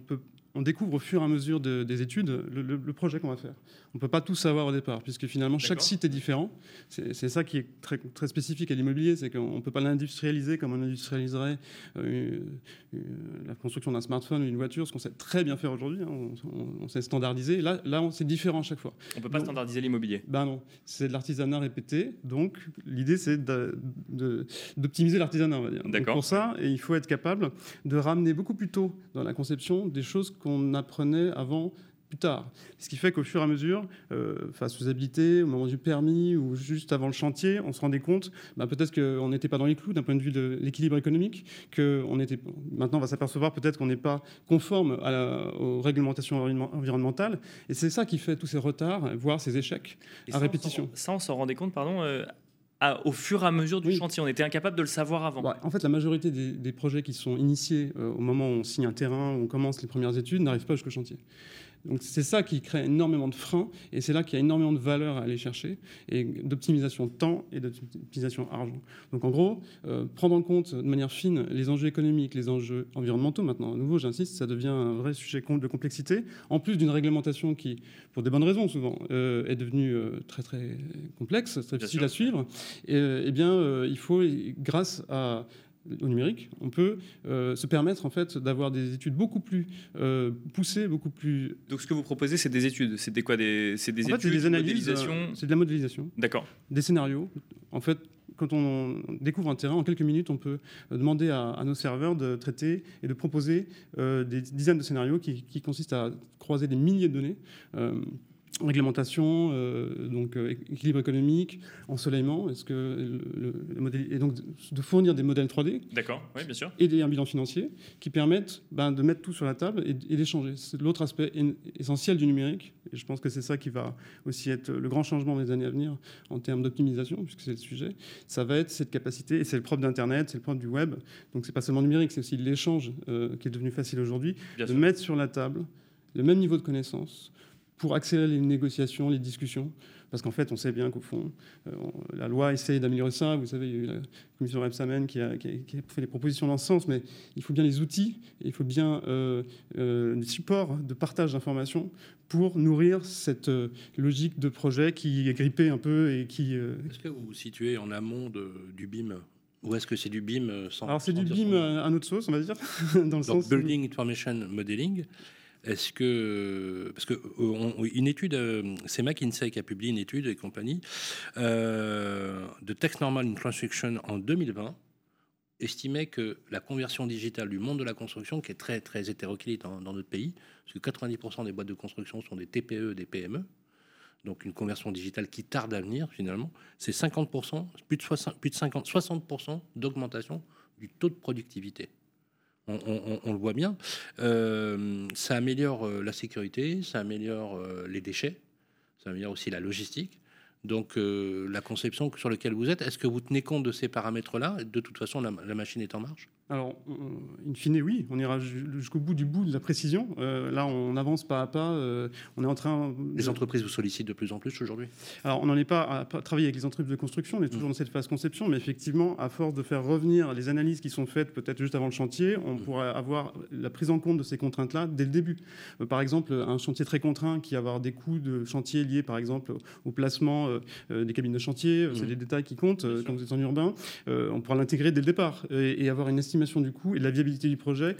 peut 0.07 0.19
on 0.55 0.61
découvre 0.61 0.93
au 0.93 0.99
fur 0.99 1.21
et 1.21 1.25
à 1.25 1.27
mesure 1.27 1.59
des 1.59 2.01
études 2.01 2.29
le, 2.29 2.93
projet 2.93 3.19
qu'on 3.19 3.27
va 3.27 3.37
faire. 3.37 3.53
On 3.95 3.97
ne 3.97 4.01
peut 4.01 4.09
pas 4.09 4.19
tout 4.19 4.35
savoir 4.35 4.67
au 4.67 4.73
départ, 4.73 5.01
puisque 5.01 5.25
finalement 5.25 5.57
chaque 5.57 5.79
site 5.79 6.03
est 6.03 6.09
différent. 6.09 6.51
C'est 6.89 7.29
ça 7.29 7.45
qui 7.45 7.59
est 7.59 7.67
très, 7.79 7.97
très 7.97 8.27
spécifique 8.27 8.69
à 8.69 8.75
l'immobilier, 8.75 9.15
c'est 9.15 9.29
qu'on 9.29 9.55
ne 9.55 9.61
peut 9.61 9.71
pas 9.71 9.79
l'industrialiser 9.79 10.57
comme 10.57 10.73
on 10.73 10.81
industrialiserait 10.81 11.57
euh, 11.95 12.41
la 13.47 13.55
construction 13.55 13.93
d'un 13.93 14.01
smartphone 14.01 14.41
ou 14.43 14.47
une 14.47 14.57
voiture, 14.57 14.85
ce 14.85 14.91
qu'on 14.91 14.99
sait 14.99 15.11
très 15.11 15.45
bien 15.45 15.55
faire 15.55 15.71
aujourd'hui. 15.71 16.03
Hein. 16.03 16.09
on, 16.81 16.89
sait 16.89 17.01
standardiser. 17.01 17.61
Là, 17.61 17.79
là 17.85 18.05
c'est 18.11 18.27
différent 18.27 18.59
à 18.59 18.63
chaque 18.63 18.79
fois. 18.79 18.93
On 19.15 19.19
ne 19.19 19.23
peut 19.23 19.29
pas 19.29 19.39
standardiser 19.39 19.79
l'immobilier. 19.79 20.23
Ben 20.27 20.43
non, 20.43 20.61
c'est 20.83 21.07
de 21.07 21.13
l'artisanat 21.13 21.59
répété. 21.59 22.15
Donc 22.25 22.57
l'idée, 22.85 23.15
c'est 23.15 23.45
d'optimiser 24.75 25.19
l'artisanat, 25.19 25.57
on 25.57 25.63
va 25.63 25.71
dire. 25.71 26.03
pour 26.03 26.25
ça, 26.25 26.53
il 26.61 26.81
faut 26.81 26.95
être 26.95 27.07
capable 27.07 27.51
de 27.85 27.95
ramener 27.95 28.33
beaucoup 28.33 28.55
plus 28.55 28.67
tôt 28.67 28.93
dans 29.13 29.23
la 29.23 29.33
conception 29.33 29.87
des 29.87 30.01
choses 30.01 30.31
qu'on 30.31 30.73
apprenait 30.73 31.31
avant 31.31 31.71
plus 32.07 32.17
tard. 32.17 32.49
Ce 32.77 32.89
qui 32.89 32.97
fait 32.97 33.11
qu'au 33.11 33.23
fur 33.23 33.41
et 33.41 33.43
à 33.43 33.47
mesure, 33.47 33.87
euh, 34.11 34.51
face 34.53 34.81
aux 34.81 34.87
habilités, 34.87 35.43
au 35.43 35.47
moment 35.47 35.67
du 35.67 35.77
permis 35.77 36.35
ou 36.35 36.55
juste 36.55 36.91
avant 36.91 37.07
le 37.07 37.13
chantier, 37.13 37.59
on 37.59 37.73
se 37.73 37.81
rendait 37.81 37.99
compte 37.99 38.31
bah, 38.57 38.67
peut-être 38.67 38.93
qu'on 38.93 39.29
n'était 39.29 39.47
pas 39.47 39.57
dans 39.57 39.65
les 39.65 39.75
clous 39.75 39.93
d'un 39.93 40.03
point 40.03 40.15
de 40.15 40.21
vue 40.21 40.31
de 40.31 40.57
l'équilibre 40.61 40.97
économique, 40.97 41.45
que 41.71 42.03
on 42.07 42.19
était, 42.19 42.39
maintenant 42.71 42.99
on 42.99 43.01
va 43.01 43.07
s'apercevoir 43.07 43.53
peut-être 43.53 43.77
qu'on 43.77 43.87
n'est 43.87 43.95
pas 43.95 44.21
conforme 44.47 44.97
aux 45.59 45.81
réglementations 45.81 46.43
environnementales. 46.73 47.39
Et 47.69 47.73
c'est 47.73 47.89
ça 47.89 48.05
qui 48.05 48.17
fait 48.17 48.35
tous 48.35 48.47
ces 48.47 48.57
retards, 48.57 49.15
voire 49.17 49.41
ces 49.41 49.57
échecs 49.57 49.97
à 50.31 50.37
répétition. 50.37 50.89
ça, 50.93 51.11
on 51.11 51.19
s'en 51.19 51.35
rendait 51.35 51.55
compte, 51.55 51.73
pardon, 51.73 52.01
euh, 52.01 52.25
au 53.05 53.11
fur 53.11 53.43
et 53.43 53.47
à 53.47 53.51
mesure 53.51 53.81
du 53.81 53.91
chantier. 53.93 54.21
On 54.21 54.27
était 54.27 54.43
incapable 54.43 54.75
de 54.75 54.81
le 54.81 54.87
savoir 54.87 55.25
avant. 55.25 55.43
en 55.61 55.71
fait, 55.71 55.81
la 55.81 55.89
majorité 55.89 56.29
des, 56.31 56.71
projets 56.71 57.01
qui 57.03 57.13
sont 57.13 57.37
initiés 57.37 57.91
euh, 57.97 58.11
au 58.11 58.19
moment 58.19 58.49
où 58.49 58.53
on 58.53 58.63
signe 58.63 58.85
un 58.85 58.91
terrain, 58.91 59.33
où 59.33 59.43
on 59.43 59.47
commence 59.47 59.81
les 59.81 59.87
premières 59.87 60.17
études, 60.17 60.41
n'arrivent 60.41 60.65
pas 60.65 60.75
jusqu'au 60.75 60.89
chantier. 60.89 61.17
Donc 61.85 61.99
c'est 62.01 62.23
ça 62.23 62.43
qui 62.43 62.61
crée 62.61 62.85
énormément 62.85 63.27
de 63.27 63.35
freins 63.35 63.69
et 63.91 64.01
c'est 64.01 64.13
là 64.13 64.23
qu'il 64.23 64.33
y 64.33 64.37
a 64.37 64.39
énormément 64.39 64.73
de 64.73 64.79
valeur 64.79 65.17
à 65.17 65.21
aller 65.21 65.37
chercher 65.37 65.77
et 66.09 66.23
d'optimisation 66.23 67.05
de 67.05 67.11
temps 67.11 67.45
et 67.51 67.59
d'optimisation 67.59 68.51
argent. 68.51 68.81
Donc 69.11 69.23
en 69.23 69.29
gros, 69.29 69.61
euh, 69.85 70.05
prendre 70.15 70.35
en 70.35 70.41
compte 70.41 70.73
de 70.75 70.81
manière 70.81 71.11
fine 71.11 71.45
les 71.49 71.69
enjeux 71.69 71.87
économiques, 71.87 72.33
les 72.33 72.49
enjeux 72.49 72.87
environnementaux 72.95 73.43
maintenant, 73.43 73.73
à 73.73 73.77
nouveau 73.77 73.97
j'insiste, 73.97 74.35
ça 74.35 74.47
devient 74.47 74.67
un 74.67 74.93
vrai 74.93 75.13
sujet 75.13 75.41
de 75.41 75.67
complexité, 75.67 76.23
en 76.49 76.59
plus 76.59 76.77
d'une 76.77 76.89
réglementation 76.89 77.55
qui, 77.55 77.77
pour 78.13 78.23
des 78.23 78.29
bonnes 78.29 78.43
raisons 78.43 78.67
souvent, 78.67 78.97
euh, 79.11 79.45
est 79.45 79.55
devenue 79.55 79.93
euh, 79.93 80.19
très 80.27 80.43
très 80.43 80.77
complexe, 81.17 81.59
très 81.67 81.77
difficile 81.77 82.03
à 82.03 82.07
suivre. 82.07 82.45
Et, 82.87 82.95
eh 82.97 83.31
bien, 83.31 83.85
il 83.85 83.97
faut, 83.97 84.21
grâce 84.59 85.03
à 85.09 85.45
au 86.01 86.07
numérique, 86.07 86.49
on 86.61 86.69
peut 86.69 86.97
euh, 87.25 87.55
se 87.55 87.67
permettre 87.67 88.05
en 88.05 88.09
fait 88.09 88.37
d'avoir 88.37 88.71
des 88.71 88.93
études 88.93 89.15
beaucoup 89.15 89.39
plus 89.39 89.67
euh, 89.97 90.31
poussées, 90.53 90.87
beaucoup 90.87 91.09
plus. 91.09 91.57
Donc 91.69 91.81
ce 91.81 91.87
que 91.87 91.93
vous 91.93 92.03
proposez, 92.03 92.37
c'est 92.37 92.49
des 92.49 92.65
études. 92.65 92.97
C'était 92.97 93.21
quoi 93.21 93.37
des, 93.37 93.75
C'est 93.77 93.91
des 93.91 94.09
études, 94.09 94.31
des 94.31 94.45
analyses, 94.45 94.89
euh, 94.89 95.27
c'est 95.33 95.45
de 95.45 95.51
la 95.51 95.55
modélisation. 95.55 96.09
D'accord. 96.17 96.45
Des 96.71 96.81
scénarios. 96.81 97.29
En 97.71 97.81
fait, 97.81 97.97
quand 98.37 98.51
on 98.51 99.01
découvre 99.21 99.49
un 99.49 99.55
terrain, 99.55 99.75
en 99.75 99.83
quelques 99.83 100.01
minutes, 100.01 100.29
on 100.29 100.37
peut 100.37 100.59
demander 100.91 101.29
à, 101.29 101.61
nos 101.65 101.75
serveurs 101.75 102.15
de 102.15 102.35
traiter 102.35 102.83
et 103.01 103.07
de 103.07 103.13
proposer 103.13 103.67
des 103.97 104.41
dizaines 104.41 104.77
de 104.77 104.83
scénarios 104.83 105.19
qui, 105.19 105.43
qui, 105.43 105.61
consistent 105.61 105.93
à 105.93 106.11
croiser 106.37 106.67
des 106.67 106.75
milliers 106.75 107.07
de 107.07 107.13
données 107.13 107.37
réglementation, 108.61 109.49
euh, 109.51 110.07
donc 110.07 110.37
euh, 110.37 110.51
équilibre 110.71 110.99
économique, 110.99 111.59
ensoleillement, 111.87 112.49
est-ce 112.49 112.63
que 112.63 113.19
le, 113.35 113.81
modèle, 113.81 114.11
et 114.11 114.17
donc 114.17 114.35
de 114.71 114.81
fournir 114.81 115.13
des 115.13 115.23
modèles 115.23 115.47
3D, 115.47 115.81
d'accord, 115.91 116.21
oui, 116.35 116.43
bien 116.45 116.53
sûr, 116.53 116.71
et 116.79 116.87
des, 116.87 117.01
un 117.01 117.09
bilan 117.09 117.25
financier 117.25 117.71
qui 117.99 118.09
permettent 118.09 118.63
ben, 118.71 118.91
de 118.91 119.01
mettre 119.01 119.21
tout 119.21 119.33
sur 119.33 119.45
la 119.45 119.55
table 119.55 119.83
et, 119.85 119.93
d'échanger. 119.93 120.53
C'est 120.55 120.81
l'autre 120.81 121.01
aspect 121.01 121.31
essentiel 121.77 122.17
du 122.17 122.25
numérique, 122.27 122.73
et 122.93 122.97
je 122.97 123.05
pense 123.05 123.19
que 123.19 123.29
c'est 123.29 123.41
ça 123.41 123.57
qui 123.57 123.69
va 123.69 123.95
aussi 124.25 124.49
être 124.49 124.71
le 124.71 124.87
grand 124.89 125.03
changement 125.03 125.35
des 125.37 125.51
années 125.51 125.65
à 125.65 125.69
venir 125.69 125.97
en 126.29 126.39
termes 126.39 126.61
d'optimisation, 126.61 127.23
puisque 127.23 127.41
c'est 127.41 127.51
le 127.51 127.57
sujet. 127.57 127.89
Ça 128.27 128.45
va 128.45 128.57
être 128.57 128.69
cette 128.69 128.89
capacité, 128.89 129.39
et 129.39 129.43
c'est 129.43 129.57
le 129.57 129.63
propre 129.63 129.81
d'Internet, 129.81 130.29
c'est 130.29 130.37
le 130.37 130.43
propre 130.43 130.59
du 130.59 130.67
web. 130.67 130.95
Donc 131.33 131.45
c'est 131.45 131.51
pas 131.51 131.61
seulement 131.61 131.81
numérique, 131.81 132.11
c'est 132.11 132.21
aussi 132.21 132.37
l'échange 132.37 132.93
euh, 133.09 133.35
qui 133.37 133.49
est 133.49 133.51
devenu 133.51 133.71
facile 133.71 133.99
aujourd'hui, 133.99 134.35
de 134.57 134.73
mettre 134.73 134.99
sur 134.99 135.15
la 135.15 135.27
table 135.27 135.65
le 136.15 136.23
même 136.23 136.39
niveau 136.39 136.55
de 136.55 136.61
connaissance 136.61 137.33
pour 137.77 137.95
accélérer 137.95 138.27
les 138.27 138.39
négociations, 138.39 139.09
les 139.09 139.19
discussions. 139.19 139.71
Parce 140.11 140.21
qu'en 140.21 140.31
fait, 140.31 140.51
on 140.51 140.55
sait 140.55 140.71
bien 140.71 140.91
qu'au 140.91 141.01
fond, 141.01 141.31
euh, 141.67 141.71
la 142.13 142.27
loi 142.27 142.53
essaye 142.53 142.79
d'améliorer 142.79 143.11
ça. 143.11 143.35
Vous 143.35 143.47
savez, 143.47 143.67
il 143.67 143.75
y 143.75 143.75
a 143.75 143.79
eu 143.79 143.85
la 143.87 143.99
commission 144.37 144.61
Repsamen 144.61 145.07
qui 145.07 145.19
a, 145.19 145.35
qui, 145.37 145.47
a, 145.49 145.81
fait 145.87 146.01
des 146.01 146.07
propositions 146.07 146.47
dans 146.47 146.57
ce 146.57 146.65
sens, 146.65 146.87
mais 146.87 147.01
il 147.35 147.43
faut 147.43 147.53
bien 147.53 147.63
les 147.63 147.81
outils, 147.81 148.19
il 148.41 148.53
faut 148.53 148.63
bien 148.63 149.01
euh, 149.07 149.43
euh, 149.77 150.15
des 150.15 150.25
supports 150.25 150.77
de 150.77 150.93
partage 150.93 151.33
d'informations 151.33 151.91
pour 152.29 152.57
nourrir 152.57 153.03
cette 153.03 153.51
logique 153.97 154.39
de 154.39 154.49
projet 154.49 154.93
qui 154.93 155.27
est 155.29 155.33
grippée 155.33 155.69
un 155.69 155.77
peu 155.77 156.13
et 156.13 156.27
qui... 156.27 156.55
Est-ce 156.55 156.99
que 156.99 157.09
vous 157.09 157.21
vous 157.21 157.33
situez 157.33 157.77
en 157.77 157.91
amont 157.91 158.29
de, 158.29 158.51
du 158.75 158.87
BIM 158.87 159.19
ou 159.63 159.75
est-ce 159.75 159.87
que 159.87 159.95
c'est 159.95 160.09
du 160.09 160.21
BIM 160.21 160.69
sans 160.69 160.87
Alors 160.87 161.01
c'est 161.01 161.11
du 161.11 161.25
BIM 161.25 161.53
à 161.53 161.89
notre 161.89 162.07
sauce, 162.07 162.29
on 162.29 162.31
va 162.31 162.39
dire. 162.39 162.55
dans 162.95 163.19
le 163.19 163.25
Donc, 163.25 163.49
Building 163.49 163.85
Information 163.85 164.47
Modeling. 164.47 165.05
Est-ce 165.65 165.91
que 165.91 166.91
parce 166.93 167.05
que 167.05 167.19
une 167.95 168.07
étude, 168.07 168.35
euh, 168.35 168.75
c'est 168.85 169.01
McKinsey 169.01 169.49
qui 169.49 169.59
a 169.59 169.63
publié 169.63 169.91
une 169.91 169.97
étude 169.97 170.27
et 170.27 170.35
compagnie 170.35 170.79
euh, 171.37 172.45
de 172.61 172.73
Text 172.73 173.01
Normal 173.01 173.25
in 173.25 173.33
Construction 173.33 173.99
en 174.03 174.19
2020 174.19 174.75
estimait 175.59 176.05
que 176.05 176.37
la 176.51 176.59
conversion 176.59 177.07
digitale 177.07 177.49
du 177.49 177.59
monde 177.59 177.79
de 177.79 177.83
la 177.83 177.93
construction, 177.93 178.41
qui 178.41 178.51
est 178.51 178.55
très 178.55 178.81
très 178.81 179.09
hétéroclite 179.09 179.61
dans, 179.61 179.81
notre 179.81 180.07
pays, 180.07 180.33
parce 180.65 180.73
que 180.77 180.91
90% 180.91 181.45
des 181.45 181.51
boîtes 181.51 181.67
de 181.67 181.73
construction 181.73 182.21
sont 182.21 182.35
des 182.35 182.45
TPE, 182.45 182.93
des 182.93 183.05
PME, 183.05 183.43
donc 184.25 184.45
une 184.45 184.53
conversion 184.53 184.91
digitale 184.91 185.29
qui 185.29 185.43
tarde 185.43 185.73
à 185.73 185.81
venir 185.81 186.11
finalement, 186.11 186.51
c'est 186.77 186.91
50%, 186.91 187.65
plus 187.87 187.97
de 187.97 188.01
60, 188.01 188.39
plus 188.39 188.49
de 188.49 188.55
50, 188.55 188.87
60% 188.87 189.61
d'augmentation 189.75 190.43
du 190.77 190.89
taux 190.89 191.09
de 191.09 191.15
productivité 191.15 191.89
on, 192.67 193.31
le 193.31 193.37
voit 193.37 193.53
bien. 193.53 193.77
Euh, 194.19 195.07
ça 195.13 195.35
améliore 195.35 195.85
euh, 195.85 196.01
la 196.03 196.11
sécurité, 196.11 196.81
ça 196.83 196.99
améliore 196.99 197.57
euh, 197.57 197.87
les 197.87 198.01
déchets, 198.01 198.37
ça 199.03 199.11
améliore 199.11 199.33
aussi 199.33 199.49
la 199.49 199.59
logistique. 199.59 200.19
Donc 200.63 200.93
la 200.95 201.61
conception 201.61 202.11
sur 202.17 202.27
laquelle 202.27 202.55
vous 202.55 202.71
êtes, 202.71 202.81
est-ce 202.81 202.97
que 202.97 203.05
vous 203.05 203.21
tenez 203.21 203.43
compte 203.43 203.61
de 203.61 203.71
ces 203.71 203.87
paramètres-là? 203.87 204.57
De 204.63 204.79
toute 204.79 204.97
façon, 204.97 205.21
la 205.21 205.29
machine 205.29 205.79
est 205.83 205.93
en 205.93 205.99
marche 205.99 206.27
alors, 206.47 206.75
in 206.87 207.55
fine, 207.55 207.81
oui, 207.81 208.05
on 208.11 208.19
ira 208.19 208.39
jusqu'au 208.39 208.99
bout 208.99 209.15
du 209.15 209.25
bout 209.25 209.45
de 209.45 209.51
la 209.51 209.59
précision. 209.59 210.09
Euh, 210.19 210.51
là, 210.51 210.67
on 210.67 210.95
avance 210.95 211.27
pas 211.27 211.41
à 211.41 211.47
pas. 211.47 211.71
Euh, 211.71 212.07
on 212.37 212.43
est 212.43 212.47
en 212.47 212.53
train. 212.53 212.93
Les 213.15 213.29
entreprises 213.29 213.63
vous 213.63 213.67
sollicitent 213.67 214.07
de 214.07 214.13
plus 214.13 214.31
en 214.31 214.37
plus 214.37 214.61
aujourd'hui? 214.61 214.85
Alors, 215.23 215.41
on 215.41 215.47
n'en 215.47 215.57
est 215.57 215.65
pas 215.65 215.81
à 215.81 216.05
travailler 216.21 216.45
avec 216.45 216.55
les 216.55 216.65
entreprises 216.65 216.91
de 216.91 216.95
construction. 216.95 217.39
On 217.39 217.43
est 217.43 217.49
toujours 217.49 217.69
mmh. 217.69 217.71
dans 217.71 217.77
cette 217.77 217.89
phase 217.89 218.07
conception, 218.07 218.47
mais 218.47 218.57
effectivement, 218.57 219.17
à 219.17 219.29
force 219.29 219.55
de 219.55 219.63
faire 219.63 219.83
revenir 219.83 220.35
les 220.35 220.47
analyses 220.47 220.81
qui 220.81 220.91
sont 220.91 221.07
faites 221.07 221.33
peut-être 221.33 221.57
juste 221.57 221.73
avant 221.73 221.85
le 221.85 221.91
chantier, 221.91 222.37
on 222.37 222.53
mmh. 222.53 222.61
pourrait 222.61 222.89
avoir 222.89 223.33
la 223.51 223.71
prise 223.71 223.89
en 223.89 223.97
compte 223.97 224.19
de 224.19 224.23
ces 224.23 224.37
contraintes-là 224.37 224.85
dès 224.85 225.05
le 225.05 225.11
début. 225.11 225.37
Euh, 225.81 225.87
par 225.87 225.99
exemple, 225.99 226.31
un 226.31 226.59
chantier 226.59 226.85
très 226.85 226.99
contraint 226.99 227.39
qui 227.39 227.55
va 227.55 227.59
avoir 227.59 227.79
des 227.79 227.91
coûts 227.91 228.19
de 228.19 228.45
chantier 228.45 228.83
liés, 228.83 229.01
par 229.01 229.17
exemple, 229.17 229.51
au 229.83 229.91
placement 229.91 230.47
des 230.91 231.13
cabines 231.13 231.33
de 231.33 231.39
chantier, 231.39 231.89
c'est 231.95 232.03
mmh. 232.03 232.07
des 232.07 232.15
détails 232.15 232.43
qui 232.43 232.55
comptent 232.55 232.85
quand 233.03 233.13
vous 233.13 233.23
êtes 233.23 233.31
en 233.31 233.39
urbain. 233.39 233.73
on 234.07 234.41
pourra 234.41 234.55
l'intégrer 234.55 234.91
dès 234.91 235.01
le 235.01 235.05
départ 235.05 235.47
et, 235.49 235.83
et 235.83 235.89
avoir 235.89 236.07
une 236.09 236.19
estimation 236.19 236.34
du 236.35 236.71
coût 236.71 236.95
et 236.95 236.99
de 236.99 237.03
la 237.03 237.11
viabilité 237.11 237.49
du 237.49 237.57
projet 237.57 237.95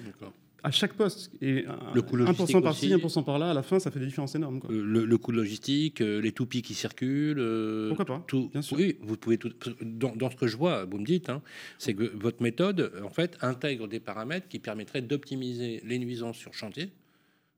à 0.65 0.71
chaque 0.71 0.93
poste. 0.93 1.31
Et 1.41 1.65
le 1.93 2.01
coût 2.01 2.17
1% 2.17 2.61
par-ci, 2.63 2.89
1% 2.89 3.23
par-là, 3.23 3.51
à 3.51 3.53
la 3.53 3.61
fin, 3.61 3.79
ça 3.79 3.91
fait 3.91 3.99
des 3.99 4.07
différences 4.07 4.33
énormes. 4.33 4.59
Euh, 4.69 5.05
le, 5.05 5.17
coût 5.17 5.31
logistique, 5.31 6.01
euh, 6.01 6.19
les 6.19 6.31
toupies 6.31 6.63
qui 6.63 6.73
circulent. 6.73 7.39
Euh, 7.39 7.89
Pourquoi 7.89 8.05
pas 8.05 8.23
tout, 8.27 8.49
Bien 8.51 8.63
sûr. 8.63 8.75
Oui, 8.77 8.97
vous 9.01 9.15
pouvez 9.15 9.37
tout. 9.37 9.51
Dans, 9.81 10.31
ce 10.31 10.35
que 10.35 10.47
je 10.47 10.57
vois, 10.57 10.85
vous 10.85 10.97
me 10.97 11.05
dites, 11.05 11.29
hein, 11.29 11.43
c'est 11.77 11.93
que 11.93 12.11
votre 12.15 12.41
méthode, 12.41 12.91
en 13.03 13.09
fait, 13.09 13.37
intègre 13.41 13.87
des 13.87 13.99
paramètres 13.99 14.47
qui 14.47 14.57
permettraient 14.57 15.03
d'optimiser 15.03 15.81
les 15.85 15.99
nuisances 15.99 16.37
sur 16.37 16.53
chantier, 16.55 16.89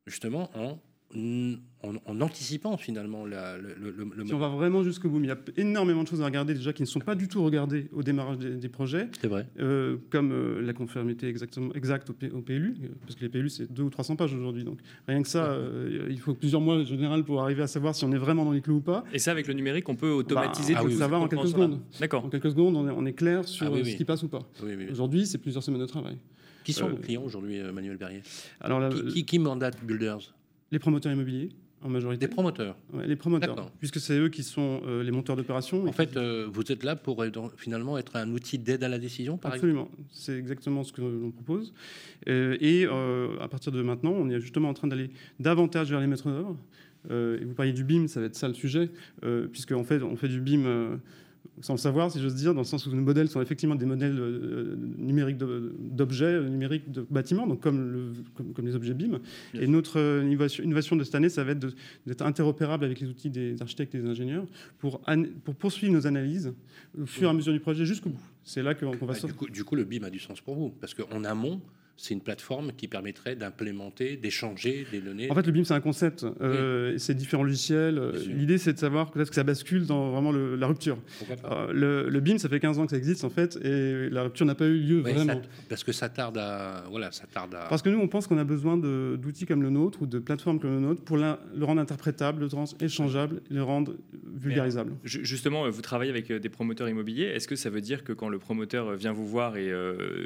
justement 0.06 0.50
en 0.54 0.78
en, 1.16 2.22
anticipant 2.22 2.76
finalement 2.78 3.26
la, 3.26 3.58
le, 3.58 3.76
le, 3.76 4.26
Si 4.26 4.34
on 4.34 4.40
va 4.40 4.50
vraiment 4.50 4.84
jusqu'au 4.84 5.10
bout, 5.10 5.20
il 5.20 5.28
y 5.28 5.32
a 5.32 5.38
énormément 5.56 6.04
de 6.04 6.08
choses 6.08 6.22
à 6.22 6.26
regarder 6.26 6.54
déjà 6.54 6.74
qui 6.74 6.82
ne 6.82 6.88
sont 6.88 7.00
pas 7.00 7.16
du 7.16 7.28
tout 7.28 7.44
regardées 7.44 7.88
au 7.94 8.04
démarrage 8.04 8.38
des, 8.38 8.70
projets. 8.70 9.08
C'est 9.22 9.28
vrai. 9.28 9.48
Euh, 9.60 9.98
comme 10.10 10.32
euh, 10.32 10.62
la 10.62 10.74
conformité 10.74 11.28
exactement, 11.28 11.74
exacte 11.74 12.10
au, 12.10 12.14
PLU, 12.14 12.76
parce 13.02 13.16
que 13.16 13.22
les 13.22 13.30
PLU 13.30 13.50
c'est 13.50 13.72
200 13.72 13.88
ou 13.88 13.90
300 13.90 14.16
pages 14.18 14.34
aujourd'hui. 14.34 14.64
Donc 14.64 14.80
rien 15.08 15.22
que 15.22 15.30
ça, 15.30 15.46
euh, 15.46 16.08
il 16.10 16.20
faut 16.20 16.34
plusieurs 16.34 16.62
mois 16.62 16.76
en 16.76 16.86
général 16.86 17.24
pour 17.24 17.42
arriver 17.42 17.64
à 17.64 17.68
savoir 17.68 17.96
si 17.96 18.04
on 18.04 18.12
est 18.12 18.18
vraiment 18.18 18.44
dans 18.44 18.52
les 18.52 18.62
clous 18.62 18.78
ou 18.78 18.82
pas. 18.82 19.04
Et 19.14 19.20
ça, 19.20 19.32
avec 19.32 19.48
le 19.48 19.54
numérique, 19.54 19.88
on 19.88 19.96
peut 19.96 20.12
automatiser 20.12 20.74
bah, 20.74 20.82
tout 20.82 20.90
ah, 20.92 20.98
ça. 20.98 21.08
va 21.08 21.20
en 21.20 21.28
quelques 21.28 21.48
secondes. 21.48 21.80
D'accord. 22.00 22.26
En 22.26 22.30
quelques 22.30 22.52
secondes, 22.52 22.76
on 22.76 23.06
est, 23.06 23.14
clair 23.14 23.48
sur 23.48 23.74
ah 23.74 23.84
ce 23.84 23.96
qui 23.96 24.06
passe 24.06 24.24
ou 24.24 24.28
pas. 24.28 24.42
Aujourd'hui, 24.92 25.26
c'est 25.26 25.38
plusieurs 25.38 25.64
semaines 25.64 25.82
de 25.82 25.86
travail. 25.86 26.18
Qui 26.64 26.74
sont 26.74 26.90
vos 26.90 26.98
clients 26.98 27.24
aujourd'hui, 27.24 27.62
Manuel 27.74 27.96
Berrier? 27.96 28.22
Alors, 28.60 28.90
qui, 28.90 29.06
qui, 29.06 29.26
qui 29.26 29.40
mandate 29.40 29.78
Builders? 29.84 30.34
Les 30.72 30.80
promoteurs 30.80 31.12
immobiliers, 31.12 31.50
en 31.82 31.90
majorité. 31.90 32.26
Des 32.26 32.34
promoteurs 32.34 32.76
Les 33.06 33.16
promoteurs, 33.16 33.72
puisque 33.80 34.00
c'est 34.00 34.18
eux 34.18 34.30
qui 34.30 34.44
sont 34.44 34.82
euh, 34.86 35.04
les 35.04 35.12
monteurs 35.12 35.36
d'opérations. 35.36 35.86
En 35.86 35.92
fait, 35.92 36.18
euh, 36.18 36.48
vous 36.52 36.72
êtes 36.72 36.84
là 36.84 36.96
pour 36.96 37.24
finalement 37.56 37.98
être 37.98 38.16
un 38.16 38.32
outil 38.32 38.58
d'aide 38.58 38.84
à 38.84 38.88
la 38.88 38.98
décision, 38.98 39.38
par 39.38 39.54
Absolument, 39.54 39.90
c'est 40.12 40.38
exactement 40.38 40.84
ce 40.84 40.92
que 40.92 41.02
l'on 41.02 41.32
propose. 41.32 41.74
Euh, 42.28 42.58
et 42.60 42.86
à 42.86 43.48
partir 43.48 43.72
de 43.72 43.82
maintenant, 43.82 44.12
on 44.12 44.30
est 44.30 44.40
justement 44.40 44.70
en 44.70 44.74
train 44.74 44.88
d'aller 44.88 45.12
davantage 45.40 45.90
vers 45.90 46.00
les 46.00 46.08
maîtres 46.08 46.30
d'œuvre. 46.30 46.58
et 47.10 47.46
vous 47.46 47.54
parliez 47.54 47.74
du 47.74 47.84
BIM, 47.84 48.08
ça 48.08 48.20
va 48.20 48.26
être 48.26 48.36
ça 48.36 48.48
le 48.48 48.54
sujet, 48.54 48.90
puisque 49.52 49.72
en 49.72 49.84
fait, 49.84 50.02
on 50.02 50.16
fait 50.16 50.30
du 50.30 50.42
BIM 50.42 51.00
sans 51.62 51.74
le 51.74 51.80
savoir, 51.80 52.12
si 52.12 52.22
j'ose 52.22 52.36
dire, 52.36 52.54
dans 52.54 52.62
le 52.62 52.66
sens 52.66 52.86
où 52.86 52.92
nos 52.92 53.02
modèles 53.02 53.30
sont 53.30 53.42
effectivement 53.42 53.76
des 53.76 53.86
modèles 53.86 54.18
euh, 54.20 54.76
numériques 54.98 55.38
d'objets, 55.38 56.26
euh, 56.26 56.50
numériques 56.50 56.92
de 56.92 57.06
bâtiments, 57.10 57.48
donc 57.48 57.62
comme, 57.62 57.92
le, 57.92 58.54
comme, 58.54 58.66
les 58.66 58.76
objets 58.76 58.94
BIM. 58.94 59.20
et 59.54 59.68
notre 59.68 60.00
euh, 60.00 60.24
innovation, 60.64 60.96
de 60.96 61.04
cette 61.04 61.16
année, 61.16 61.30
ça 61.30 61.44
va 61.44 61.54
être 61.54 61.76
d'être 62.06 62.22
interopérable 62.22 62.86
avec 62.86 63.00
les 63.00 63.08
outils 63.08 63.30
des 63.30 63.62
architectes 63.62 63.96
et 63.96 64.00
des 64.00 64.10
ingénieurs 64.10 64.46
pour, 64.78 65.02
pour 65.44 65.56
poursuivre 65.56 65.94
nos 65.94 66.06
analyses 66.06 66.54
au 67.00 67.06
fur 67.06 67.28
et 67.28 67.32
à 67.32 67.34
mesure 67.34 67.54
du 67.54 67.60
projet 67.60 67.86
jusqu'au 67.86 68.10
bout. 68.10 68.22
C'est 68.44 68.64
là 68.64 68.76
qu'on 68.76 68.92
va... 68.92 69.08
Bah, 69.08 69.14
du, 69.14 69.34
coup, 69.34 69.50
du 69.50 69.64
coup, 69.64 69.76
le 69.76 69.84
BIM 69.84 70.04
a 70.04 70.10
du 70.10 70.20
sens 70.20 70.42
pour 70.42 70.56
vous, 70.56 70.70
parce 70.70 70.94
qu'en 70.94 71.24
amont, 71.24 71.62
c'est 71.98 72.14
une 72.14 72.22
plateforme 72.22 72.72
qui 72.78 72.88
permettrait 72.88 73.36
d'implémenter, 73.36 74.18
d'échanger 74.18 74.86
des 74.92 75.02
données. 75.02 75.32
En 75.32 75.36
fait, 75.36 75.46
le 75.46 75.52
BIM, 75.52 75.64
c'est 75.64 75.74
un 75.74 75.82
concept. 75.82 76.26
Euh, 76.42 76.96
c'est 77.00 77.16
différents 77.16 77.44
logiciels. 77.44 78.00
L'idée, 78.28 78.60
c'est 78.60 78.74
de 78.74 78.78
savoir 78.78 79.10
peut-être 79.10 79.30
que 79.30 79.36
ça 79.36 79.44
bascule 79.44 79.88
dans 79.88 80.12
vraiment 80.12 80.32
la 80.32 80.68
rupture. 80.68 81.00
Euh, 81.46 82.08
le, 82.08 82.20
BIM, 82.20 82.38
ça 82.38 82.50
fait 82.50 82.60
15 82.60 82.78
ans 82.78 82.86
que 82.86 82.92
ça 82.92 82.98
existe, 82.98 83.24
en 83.24 83.32
fait, 83.32 83.58
et 83.64 84.10
la 84.10 84.24
rupture 84.24 84.46
n'a 84.46 84.54
pas 84.54 84.66
eu 84.66 84.78
lieu 84.78 85.00
vraiment. 85.00 85.42
parce 85.70 85.84
que 85.84 85.92
ça 85.92 86.08
tarde 86.08 86.38
à. 86.38 86.84
Voilà, 86.90 87.12
ça 87.12 87.26
tarde 87.26 87.56
à... 87.56 87.66
Parce 87.68 87.82
que 87.82 87.90
nous, 87.90 88.00
on 88.00 88.08
pense 88.08 88.28
qu'on 88.28 88.38
a 88.38 88.44
besoin 88.44 88.78
d'outils 88.78 89.48
comme 89.48 89.64
le 89.64 89.72
nôtre 89.72 90.04
ou 90.04 90.06
de 90.06 90.20
plateformes 90.20 90.60
comme 90.60 90.76
le 90.76 90.80
nôtre 90.80 91.02
pour 91.04 91.18
le 91.18 91.36
rendre 91.62 91.82
interprétable, 91.82 92.42
le 92.42 92.48
rendre 92.48 92.72
échangeable, 92.80 93.42
le 93.50 93.64
rendre 93.64 93.96
vulgarisable. 94.36 94.94
justement, 95.04 95.68
vous 95.68 95.82
travaillez 95.82 96.12
avec 96.12 96.32
des 96.32 96.50
promoteurs 96.50 96.88
immobiliers. 96.88 97.26
Est-ce 97.26 97.48
que 97.48 97.56
ça 97.56 97.72
veut 97.72 97.82
dire 97.82 98.04
que 98.04 98.14
quand 98.14 98.30
le 98.30 98.38
promoteur 98.38 98.96
vient 98.96 99.14
vous 99.14 99.26
voir 99.26 99.58
et 99.58 99.72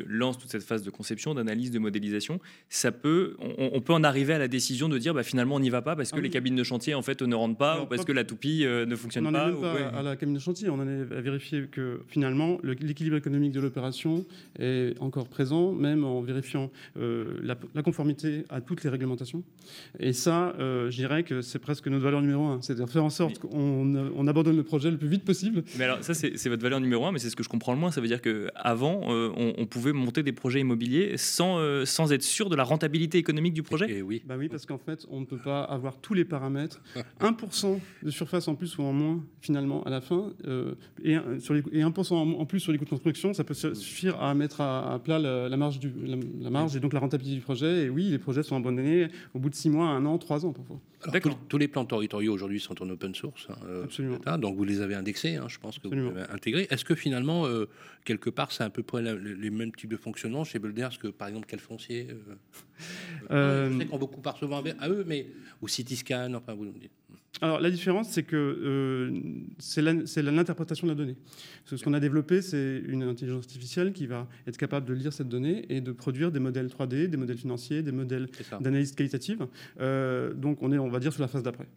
lance 0.06 0.38
toute 0.38 0.50
cette 0.50 0.64
phase 0.64 0.84
de 0.84 0.90
conception, 0.90 1.34
d'analyse, 1.34 1.61
de 1.70 1.78
modélisation, 1.78 2.40
ça 2.70 2.92
peut, 2.92 3.36
on, 3.40 3.82
peut 3.82 3.94
en 3.94 4.04
arriver 4.04 4.34
à 4.34 4.40
la 4.40 4.48
décision 4.48 4.90
de 4.90 4.98
dire 4.98 5.14
bah, 5.14 5.24
finalement 5.24 5.56
on 5.56 5.60
n'y 5.60 5.70
va 5.70 5.82
pas 5.82 5.96
parce 5.96 6.12
que 6.12 6.18
ah 6.18 6.22
les 6.22 6.30
cabines 6.30 6.56
de 6.56 6.64
chantier 6.64 6.96
en 6.96 7.02
fait 7.04 7.22
ne 7.22 7.36
rentrent 7.36 7.58
pas 7.58 7.84
ou 7.84 7.86
parce 7.86 8.06
que 8.06 8.12
la 8.12 8.24
toupie 8.24 8.66
ne 8.66 8.96
fonctionne 8.96 9.28
on 9.28 9.32
pas. 9.32 9.52
On 9.52 9.62
pas 9.62 9.74
à 9.90 10.02
la 10.02 10.16
cabine 10.16 10.34
de 10.34 10.40
chantier, 10.40 10.70
on 10.70 10.80
en 10.80 10.88
est 10.88 11.16
à 11.16 11.22
vérifier 11.22 11.68
que 11.72 12.02
finalement 12.08 12.58
l'équilibre 12.64 13.18
économique 13.18 13.52
de 13.52 13.60
l'opération 13.60 14.26
est 14.58 15.00
encore 15.00 15.28
présent, 15.28 15.72
même 15.72 16.04
en 16.04 16.22
vérifiant 16.22 16.72
la, 16.96 17.56
conformité 17.84 18.46
à 18.50 18.62
toutes 18.62 18.84
les 18.84 18.90
réglementations. 18.90 19.44
Et 20.00 20.14
ça, 20.14 20.56
je 20.58 20.96
dirais 20.96 21.24
que 21.24 21.42
c'est 21.42 21.60
presque 21.60 21.88
notre 21.88 22.04
valeur 22.04 22.22
numéro 22.22 22.46
un, 22.46 22.62
c'est-à-dire 22.62 22.90
faire 22.90 23.04
en 23.04 23.10
sorte 23.10 23.40
qu'on 23.40 24.12
on 24.16 24.28
abandonne 24.28 24.56
le 24.56 24.64
projet 24.64 24.90
le 24.90 24.98
plus 24.98 25.08
vite 25.08 25.26
possible. 25.26 25.64
Mais 25.78 25.84
alors 25.84 26.04
ça 26.04 26.14
c'est 26.14 26.50
votre 26.50 26.64
valeur 26.64 26.80
numéro 26.80 27.06
un, 27.06 27.12
mais 27.12 27.20
c'est 27.20 27.30
ce 27.30 27.36
que 27.36 27.44
je 27.44 27.50
comprends 27.50 27.74
le 27.74 27.80
moins. 27.80 27.92
Ça 27.92 28.02
veut 28.02 28.08
dire 28.08 28.22
qu'avant, 28.22 29.02
euh, 29.10 29.30
on, 29.36 29.54
on, 29.58 29.66
pouvait 29.66 29.94
monter 29.94 30.24
des 30.24 30.32
projets 30.32 30.60
immobiliers 30.60 31.18
sans, 31.18 31.51
euh, 31.58 31.86
sans 31.86 32.12
être 32.12 32.24
sûr 32.24 32.50
de 32.50 32.56
la 32.56 32.64
rentabilité 32.64 33.18
économique 33.18 33.54
du 33.54 33.64
projet? 33.64 33.90
Et, 33.90 34.02
oui. 34.02 34.22
Bah 34.26 34.36
oui, 34.38 34.50
parce 34.50 34.66
qu'en 34.66 34.78
fait, 34.78 35.06
on 35.10 35.22
ne 35.22 35.26
peut 35.26 35.38
pas 35.38 35.64
avoir 35.64 35.98
tous 35.98 36.14
les 36.14 36.26
paramètres. 36.26 36.82
1% 37.22 37.80
de 38.04 38.10
surface 38.10 38.48
en 38.48 38.56
plus 38.56 38.78
ou 38.78 38.84
en 38.84 38.94
moins, 38.94 39.24
finalement, 39.42 39.84
à 39.84 39.90
la 39.90 40.02
fin, 40.02 40.34
euh, 40.46 40.76
et, 41.04 41.18
sur 41.40 41.54
les, 41.54 41.64
et 41.72 41.82
1% 41.82 42.14
en, 42.14 42.46
plus 42.46 42.60
sur 42.60 42.72
les 42.72 42.78
coûts 42.78 42.86
de 42.86 42.90
construction, 42.90 43.34
ça 43.34 43.44
peut 43.44 43.54
suffire 43.54 44.22
à 44.22 44.34
mettre 44.34 44.62
à, 44.62 45.00
plat 45.04 45.20
la, 45.20 45.58
marge, 45.58 45.80
du, 45.80 45.92
la, 46.40 46.50
marge 46.50 46.76
et 46.76 46.80
donc 46.80 46.94
la 46.94 47.00
rentabilité 47.00 47.36
du 47.36 47.42
projet. 47.42 47.86
Et 47.86 47.90
oui, 47.90 48.06
les 48.06 48.20
projets 48.20 48.44
sont 48.44 48.56
abandonnés 48.56 49.08
au 49.34 49.40
bout 49.40 49.50
de 49.50 49.56
6 49.56 49.70
mois, 49.70 49.88
1 49.88 50.06
an, 50.06 50.18
3 50.18 50.46
ans 50.46 50.54
parfois. 50.54 50.80
Alors, 51.04 51.40
tous, 51.48 51.58
les 51.58 51.68
plans 51.68 51.86
territoriaux 51.86 52.34
aujourd'hui 52.34 52.60
sont 52.60 52.82
en 52.82 52.90
open 52.90 53.16
source. 53.16 53.48
Hein, 53.50 53.84
Absolument. 53.84 54.38
donc 54.38 54.56
vous 54.56 54.64
les 54.64 54.82
avez 54.82 54.96
indexés, 54.96 55.36
hein, 55.36 55.48
je 55.48 55.58
pense 55.58 55.80
que 55.80 55.88
vous 55.88 55.94
les 55.94 56.08
avez 56.08 56.30
intégrés. 56.32 56.68
Est-ce 56.70 56.86
que 56.86 56.96
finalement, 56.96 57.48
quelque 58.06 58.30
part, 58.30 58.52
c'est 58.52 58.64
un 58.64 58.70
peu 58.70 58.84
près 58.84 59.02
les 59.02 59.50
mêmes 59.50 59.72
types 59.72 59.90
de 59.90 59.98
fonctionnement 59.98 60.44
chez 60.44 60.60
Builders 60.60 60.98
que, 61.00 61.08
par 61.08 61.28
exemple, 61.28 61.48
quel 61.50 61.60
foncier 61.60 62.08
euh, 62.10 62.36
euh... 63.32 63.72
Je 63.72 63.80
sais 63.80 63.86
qu'on 63.86 63.98
beaucoup 63.98 64.22
part 64.22 64.38
souvent 64.38 64.64
à 64.80 64.90
eux, 64.90 65.04
mais 65.08 65.28
ou 65.62 65.68
Cityscan, 65.68 66.34
enfin, 66.34 66.54
vous 66.54 66.66
nous 66.66 66.72
dites. 66.72 66.92
Alors 67.40 67.60
la 67.60 67.72
différence, 67.72 68.10
c'est 68.10 68.24
que 68.24 68.36
euh, 68.36 69.20
c'est 69.58 69.82
l'interprétation 70.22 70.86
de 70.86 70.92
la 70.92 70.96
donnée. 70.96 71.16
Ce 71.66 71.82
qu'on 71.82 71.94
a 71.94 72.00
développé, 72.00 72.42
c'est 72.42 72.82
une 72.86 73.04
intelligence 73.04 73.46
artificielle 73.46 73.94
qui 73.94 74.06
va 74.06 74.28
être 74.48 74.58
capable 74.58 74.86
de 74.86 74.94
lire 74.94 75.14
cette 75.14 75.30
donnée 75.30 75.66
et 75.70 75.80
de 75.82 75.92
produire 75.92 76.32
des 76.32 76.40
modèles 76.40 76.68
3D, 76.68 77.08
des 77.08 77.18
modèles 77.18 77.38
financiers, 77.38 77.82
des 77.84 77.94
modèles 77.94 78.28
d'analyse 78.60 78.94
qualitative. 78.94 79.48
Euh, 79.80 80.34
donc 80.34 80.62
on 80.62 80.72
est, 80.72 80.78
on 80.78 80.90
va 80.90 81.00
dire, 81.00 81.14
sur 81.14 81.22
la 81.22 81.28
phase 81.28 81.44
d'après. 81.44 81.68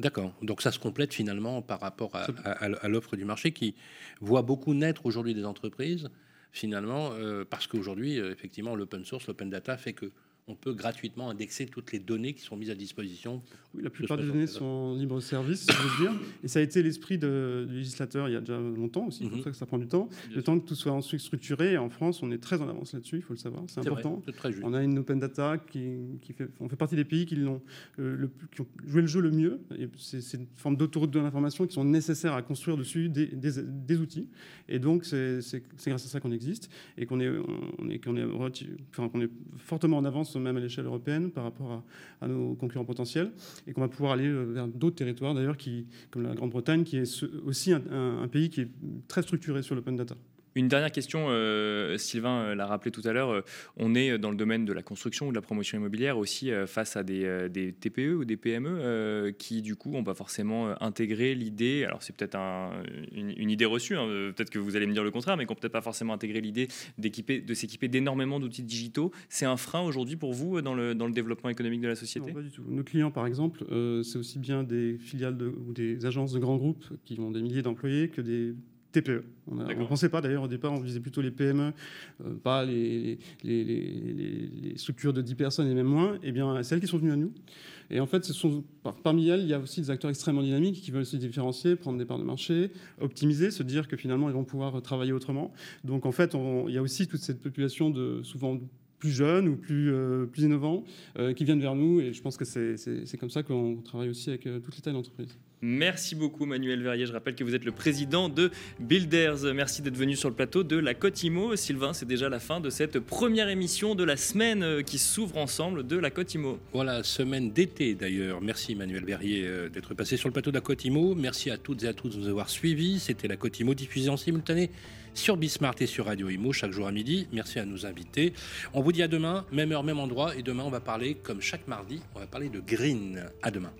D'accord. 0.00 0.34
Donc 0.42 0.62
ça 0.62 0.72
se 0.72 0.78
complète 0.78 1.12
finalement 1.12 1.60
par 1.60 1.80
rapport 1.80 2.12
à, 2.14 2.88
l'offre 2.88 3.16
du 3.16 3.26
marché 3.26 3.52
qui 3.52 3.74
voit 4.20 4.42
beaucoup 4.42 4.72
naître 4.72 5.04
aujourd'hui 5.04 5.34
des 5.34 5.44
entreprises, 5.44 6.08
finalement, 6.52 7.10
euh, 7.12 7.44
parce 7.48 7.66
qu'aujourd'hui, 7.66 8.16
effectivement, 8.16 8.74
l'open 8.74 9.04
source, 9.04 9.26
l'open 9.26 9.50
data 9.50 9.76
fait 9.76 9.92
que 9.92 10.10
on 10.46 10.54
peut 10.54 10.72
gratuitement 10.72 11.30
indexer 11.30 11.66
toutes 11.66 11.92
les 11.92 11.98
données 11.98 12.34
qui 12.34 12.42
sont 12.42 12.56
mises 12.56 12.70
à 12.70 12.74
disposition. 12.74 13.42
Oui, 13.74 13.82
la 13.82 13.90
plupart 13.90 14.16
des 14.16 14.26
données 14.26 14.46
sont 14.46 14.64
en 14.64 14.94
libre 14.94 15.20
service, 15.20 15.60
si 15.60 15.72
je 15.72 15.82
veux 15.82 16.10
dire. 16.10 16.20
Et 16.42 16.48
ça 16.48 16.58
a 16.58 16.62
été 16.62 16.82
l'esprit 16.82 17.18
du 17.18 17.26
législateur 17.68 18.28
il 18.28 18.32
y 18.32 18.36
a 18.36 18.40
déjà 18.40 18.58
longtemps 18.58 19.06
aussi, 19.06 19.24
c'est 19.24 19.28
pour 19.28 19.38
mhm. 19.38 19.44
ça 19.44 19.50
que 19.50 19.56
ça 19.56 19.66
prend 19.66 19.78
du 19.78 19.86
temps. 19.86 20.08
le 20.34 20.42
temps 20.42 20.58
que 20.58 20.66
tout 20.66 20.74
soit 20.74 20.92
ensuite 20.92 21.20
structuré. 21.20 21.72
Et 21.72 21.78
en 21.78 21.88
France, 21.88 22.22
on 22.22 22.30
est 22.32 22.38
très 22.38 22.60
en 22.60 22.68
avance 22.68 22.92
là-dessus, 22.92 23.16
il 23.16 23.22
faut 23.22 23.34
le 23.34 23.38
savoir, 23.38 23.62
c'est 23.68 23.80
important. 23.80 24.22
très 24.36 24.50
on 24.62 24.74
a 24.74 24.82
une 24.82 24.98
open 24.98 25.18
data 25.18 25.58
qui, 25.58 26.18
fait, 26.36 26.48
on 26.58 26.68
fait 26.68 26.76
partie 26.76 26.96
des 26.96 27.04
pays 27.04 27.26
qui, 27.26 27.36
l'ont, 27.36 27.62
euh, 27.98 28.26
qui 28.54 28.62
ont 28.62 28.66
joué 28.86 29.02
le 29.02 29.06
jeu 29.06 29.20
le 29.20 29.30
mieux. 29.30 29.60
Et 29.78 29.88
c'est, 29.98 30.36
une 30.36 30.46
forme 30.56 30.76
d'autoroute 30.76 31.10
de 31.10 31.20
l'information 31.20 31.66
qui 31.66 31.74
sont 31.74 31.84
nécessaires 31.84 32.34
à 32.34 32.42
construire 32.42 32.76
dessus 32.76 33.08
des, 33.08 33.26
des, 33.26 33.98
outils. 33.98 34.28
Et 34.68 34.78
donc, 34.78 35.04
c'est, 35.04 35.40
grâce 35.86 36.04
à 36.04 36.08
ça 36.08 36.20
qu'on 36.20 36.32
existe 36.32 36.70
et 36.96 37.06
qu'on 37.06 37.20
est, 37.20 37.30
on 37.78 37.88
est, 37.88 37.98
qu'on 37.98 38.16
est, 38.16 38.24
enfin, 38.90 39.08
qu'on 39.08 39.20
est 39.20 39.30
fortement 39.58 39.98
en 39.98 40.04
avance 40.04 40.36
même 40.40 40.56
à 40.56 40.60
l'échelle 40.60 40.86
européenne 40.86 41.30
par 41.30 41.44
rapport 41.44 41.82
à, 42.20 42.28
nos 42.28 42.54
concurrents 42.54 42.84
potentiels, 42.84 43.30
et 43.66 43.72
qu'on 43.72 43.80
va 43.80 43.88
pouvoir 43.88 44.12
aller 44.12 44.26
euh, 44.26 44.44
vers 44.44 44.68
d'autres 44.68 44.96
territoires, 44.96 45.34
d'ailleurs, 45.34 45.56
qui, 45.56 45.86
comme 46.10 46.22
la 46.22 46.34
Grande-Bretagne, 46.34 46.84
qui 46.84 46.96
est 46.98 47.24
aussi 47.44 47.72
un, 47.72 48.28
pays 48.28 48.50
qui 48.50 48.62
est 48.62 48.68
très 49.08 49.22
structuré 49.22 49.62
sur 49.62 49.74
l'open 49.74 49.96
data. 49.96 50.14
Une 50.56 50.66
dernière 50.66 50.90
question, 50.90 51.26
euh, 51.28 51.96
Sylvain 51.96 52.40
euh, 52.40 52.54
l'a 52.56 52.66
rappelé 52.66 52.90
tout 52.90 53.02
à 53.04 53.12
l'heure, 53.12 53.30
euh, 53.30 53.44
on 53.76 53.94
est 53.94 54.18
dans 54.18 54.30
le 54.30 54.36
domaine 54.36 54.64
de 54.64 54.72
la 54.72 54.82
construction 54.82 55.28
ou 55.28 55.30
de 55.30 55.36
la 55.36 55.42
promotion 55.42 55.78
immobilière 55.78 56.18
aussi 56.18 56.50
face 56.66 56.96
à 56.96 57.04
des, 57.04 57.74
TPE 57.80 58.16
ou 58.16 58.24
des 58.24 58.36
PME 58.36 59.32
qui 59.38 59.62
du 59.62 59.76
coup 59.76 59.90
n'ont 59.90 60.04
pas 60.04 60.14
forcément 60.14 60.74
intégré 60.82 61.34
l'idée, 61.34 61.84
alors 61.84 62.02
c'est 62.02 62.14
peut-être 62.14 62.36
une, 63.12 63.50
idée 63.50 63.64
reçue, 63.64 63.96
hein, 63.96 64.06
peut-être 64.34 64.50
que 64.50 64.58
vous 64.58 64.76
allez 64.76 64.86
me 64.86 64.92
dire 64.92 65.04
le 65.04 65.10
contraire, 65.10 65.36
mais 65.36 65.46
qui 65.46 65.52
n'ont 65.52 65.56
peut-être 65.56 65.72
pas 65.72 65.80
forcément 65.80 66.12
intégré 66.12 66.40
l'idée 66.40 66.68
de 66.98 67.54
s'équiper 67.54 67.88
d'énormément 67.88 68.40
d'outils 68.40 68.62
digitaux. 68.62 69.12
C'est 69.28 69.46
un 69.46 69.56
frein 69.56 69.80
aujourd'hui 69.80 70.16
pour 70.16 70.32
vous 70.32 70.60
dans 70.62 70.74
le, 70.74 70.94
développement 71.10 71.50
économique 71.50 71.80
de 71.80 71.88
la 71.88 71.96
société? 71.96 72.32
Pas 72.32 72.40
du 72.40 72.50
tout. 72.50 72.62
Nos 72.68 72.84
clients 72.84 73.10
par 73.10 73.26
exemple, 73.26 73.64
c'est 74.02 74.18
aussi 74.18 74.38
bien 74.38 74.62
des 74.62 74.98
filiales 74.98 75.38
ou 75.42 75.72
des 75.72 76.06
agences 76.06 76.32
de 76.32 76.38
grands 76.38 76.56
groupes 76.56 76.86
qui 77.04 77.18
ont 77.20 77.30
des 77.30 77.42
milliers 77.42 77.62
d'employés 77.62 78.08
que 78.08 78.20
des 78.20 78.54
TPE. 78.92 79.24
On 79.46 79.54
ne 79.54 79.86
pensait 79.86 80.08
pas 80.08 80.20
d'ailleurs 80.20 80.44
au 80.44 80.48
départ, 80.48 80.72
on 80.72 80.80
visait 80.80 81.00
plutôt 81.00 81.20
les 81.20 81.30
PME, 81.30 81.72
euh, 82.24 82.34
pas 82.42 82.64
les, 82.64 83.18
les, 83.42 84.72
structures 84.76 85.12
de 85.12 85.22
10 85.22 85.34
personnes 85.34 85.68
et 85.68 85.74
même 85.74 85.86
moins. 85.86 86.18
Eh 86.22 86.32
bien, 86.32 86.62
celles 86.62 86.80
qui 86.80 86.86
sont 86.86 86.98
venues 86.98 87.12
à 87.12 87.16
nous. 87.16 87.32
Et 87.90 88.00
en 88.00 88.06
fait, 88.06 88.24
ce 88.24 88.32
sont, 88.32 88.64
parmi 89.02 89.28
elles, 89.28 89.40
il 89.40 89.48
y 89.48 89.54
a 89.54 89.58
aussi 89.58 89.80
des 89.80 89.90
acteurs 89.90 90.10
extrêmement 90.10 90.42
dynamiques 90.42 90.80
qui 90.80 90.90
veulent 90.90 91.06
se 91.06 91.16
différencier, 91.16 91.76
prendre 91.76 91.98
des 91.98 92.04
parts 92.04 92.18
de 92.18 92.24
marché, 92.24 92.70
optimiser, 93.00 93.50
se 93.50 93.62
dire 93.62 93.88
que 93.88 93.96
finalement, 93.96 94.28
ils 94.28 94.34
vont 94.34 94.44
pouvoir 94.44 94.80
travailler 94.82 95.12
autrement. 95.12 95.52
Donc 95.84 96.06
en 96.06 96.12
fait, 96.12 96.36
il 96.68 96.72
y 96.72 96.78
a 96.78 96.82
aussi 96.82 97.08
toute 97.08 97.20
cette 97.20 97.40
population 97.40 97.90
de 97.90 98.22
souvent 98.22 98.58
plus 98.98 99.10
jeunes 99.10 99.48
ou 99.48 99.56
plus, 99.56 99.92
euh, 99.92 100.26
plus 100.26 100.42
innovants 100.42 100.84
euh, 101.18 101.32
qui 101.32 101.44
viennent 101.44 101.60
vers 101.60 101.74
nous. 101.74 102.00
Et 102.00 102.12
je 102.12 102.22
pense 102.22 102.36
que 102.36 102.44
c'est 102.44 103.18
comme 103.18 103.30
ça 103.30 103.42
qu'on 103.42 103.76
travaille 103.82 104.10
aussi 104.10 104.30
avec 104.30 104.42
toutes 104.42 104.76
les 104.76 104.82
tailles 104.82 104.92
d'entreprise. 104.92 105.36
Merci 105.62 106.14
beaucoup 106.14 106.46
Manuel 106.46 106.82
Verrier. 106.82 107.04
Je 107.04 107.12
rappelle 107.12 107.34
que 107.34 107.44
vous 107.44 107.54
êtes 107.54 107.66
le 107.66 107.72
président 107.72 108.30
de 108.30 108.50
Builders. 108.78 109.52
Merci 109.54 109.82
d'être 109.82 109.96
venu 109.96 110.16
sur 110.16 110.30
le 110.30 110.34
plateau 110.34 110.62
de 110.62 110.76
la 110.76 110.94
Côte 110.94 111.22
Imo. 111.22 111.54
Sylvain, 111.54 111.92
c'est 111.92 112.06
déjà 112.06 112.30
la 112.30 112.40
fin 112.40 112.60
de 112.60 112.70
cette 112.70 112.98
première 112.98 113.48
émission 113.50 113.94
de 113.94 114.02
la 114.02 114.16
semaine 114.16 114.62
euh, 114.62 114.82
qui 114.82 114.98
s'ouvre 114.98 115.36
ensemble 115.36 115.86
de 115.86 115.98
la 115.98 116.10
Côte 116.10 116.32
Imo. 116.32 116.58
Voilà, 116.72 117.02
semaine 117.02 117.50
d'été 117.50 117.94
d'ailleurs. 117.94 118.40
Merci 118.40 118.74
Manuel 118.74 119.04
Verrier 119.04 119.44
euh, 119.44 119.68
d'être 119.68 119.92
passé 119.92 120.16
sur 120.16 120.28
le 120.28 120.32
plateau 120.32 120.50
de 120.50 120.56
la 120.56 120.62
Côte 120.62 120.82
Imo. 120.84 121.14
Merci 121.14 121.50
à 121.50 121.58
toutes 121.58 121.84
et 121.84 121.88
à 121.88 121.92
tous 121.92 122.08
de 122.08 122.18
nous 122.18 122.28
avoir 122.28 122.48
suivis. 122.48 122.98
C'était 122.98 123.28
la 123.28 123.36
Côte 123.36 123.60
Imo 123.60 123.74
diffusée 123.74 124.08
en 124.08 124.16
simultané 124.16 124.70
sur 125.12 125.36
Bismart 125.36 125.74
et 125.80 125.86
sur 125.86 126.06
Radio 126.06 126.30
Imo 126.30 126.52
chaque 126.54 126.72
jour 126.72 126.86
à 126.86 126.92
midi. 126.92 127.26
Merci 127.32 127.58
à 127.58 127.66
nos 127.66 127.84
invités. 127.84 128.32
On 128.72 128.80
vous 128.80 128.92
dit 128.92 129.02
à 129.02 129.08
demain, 129.08 129.44
même 129.52 129.72
heure, 129.72 129.84
même 129.84 129.98
endroit. 129.98 130.34
Et 130.36 130.42
demain, 130.42 130.62
on 130.64 130.70
va 130.70 130.80
parler, 130.80 131.16
comme 131.22 131.42
chaque 131.42 131.68
mardi, 131.68 132.00
on 132.14 132.20
va 132.20 132.26
parler 132.26 132.48
de 132.48 132.60
green. 132.60 133.26
À 133.42 133.50
demain. 133.50 133.72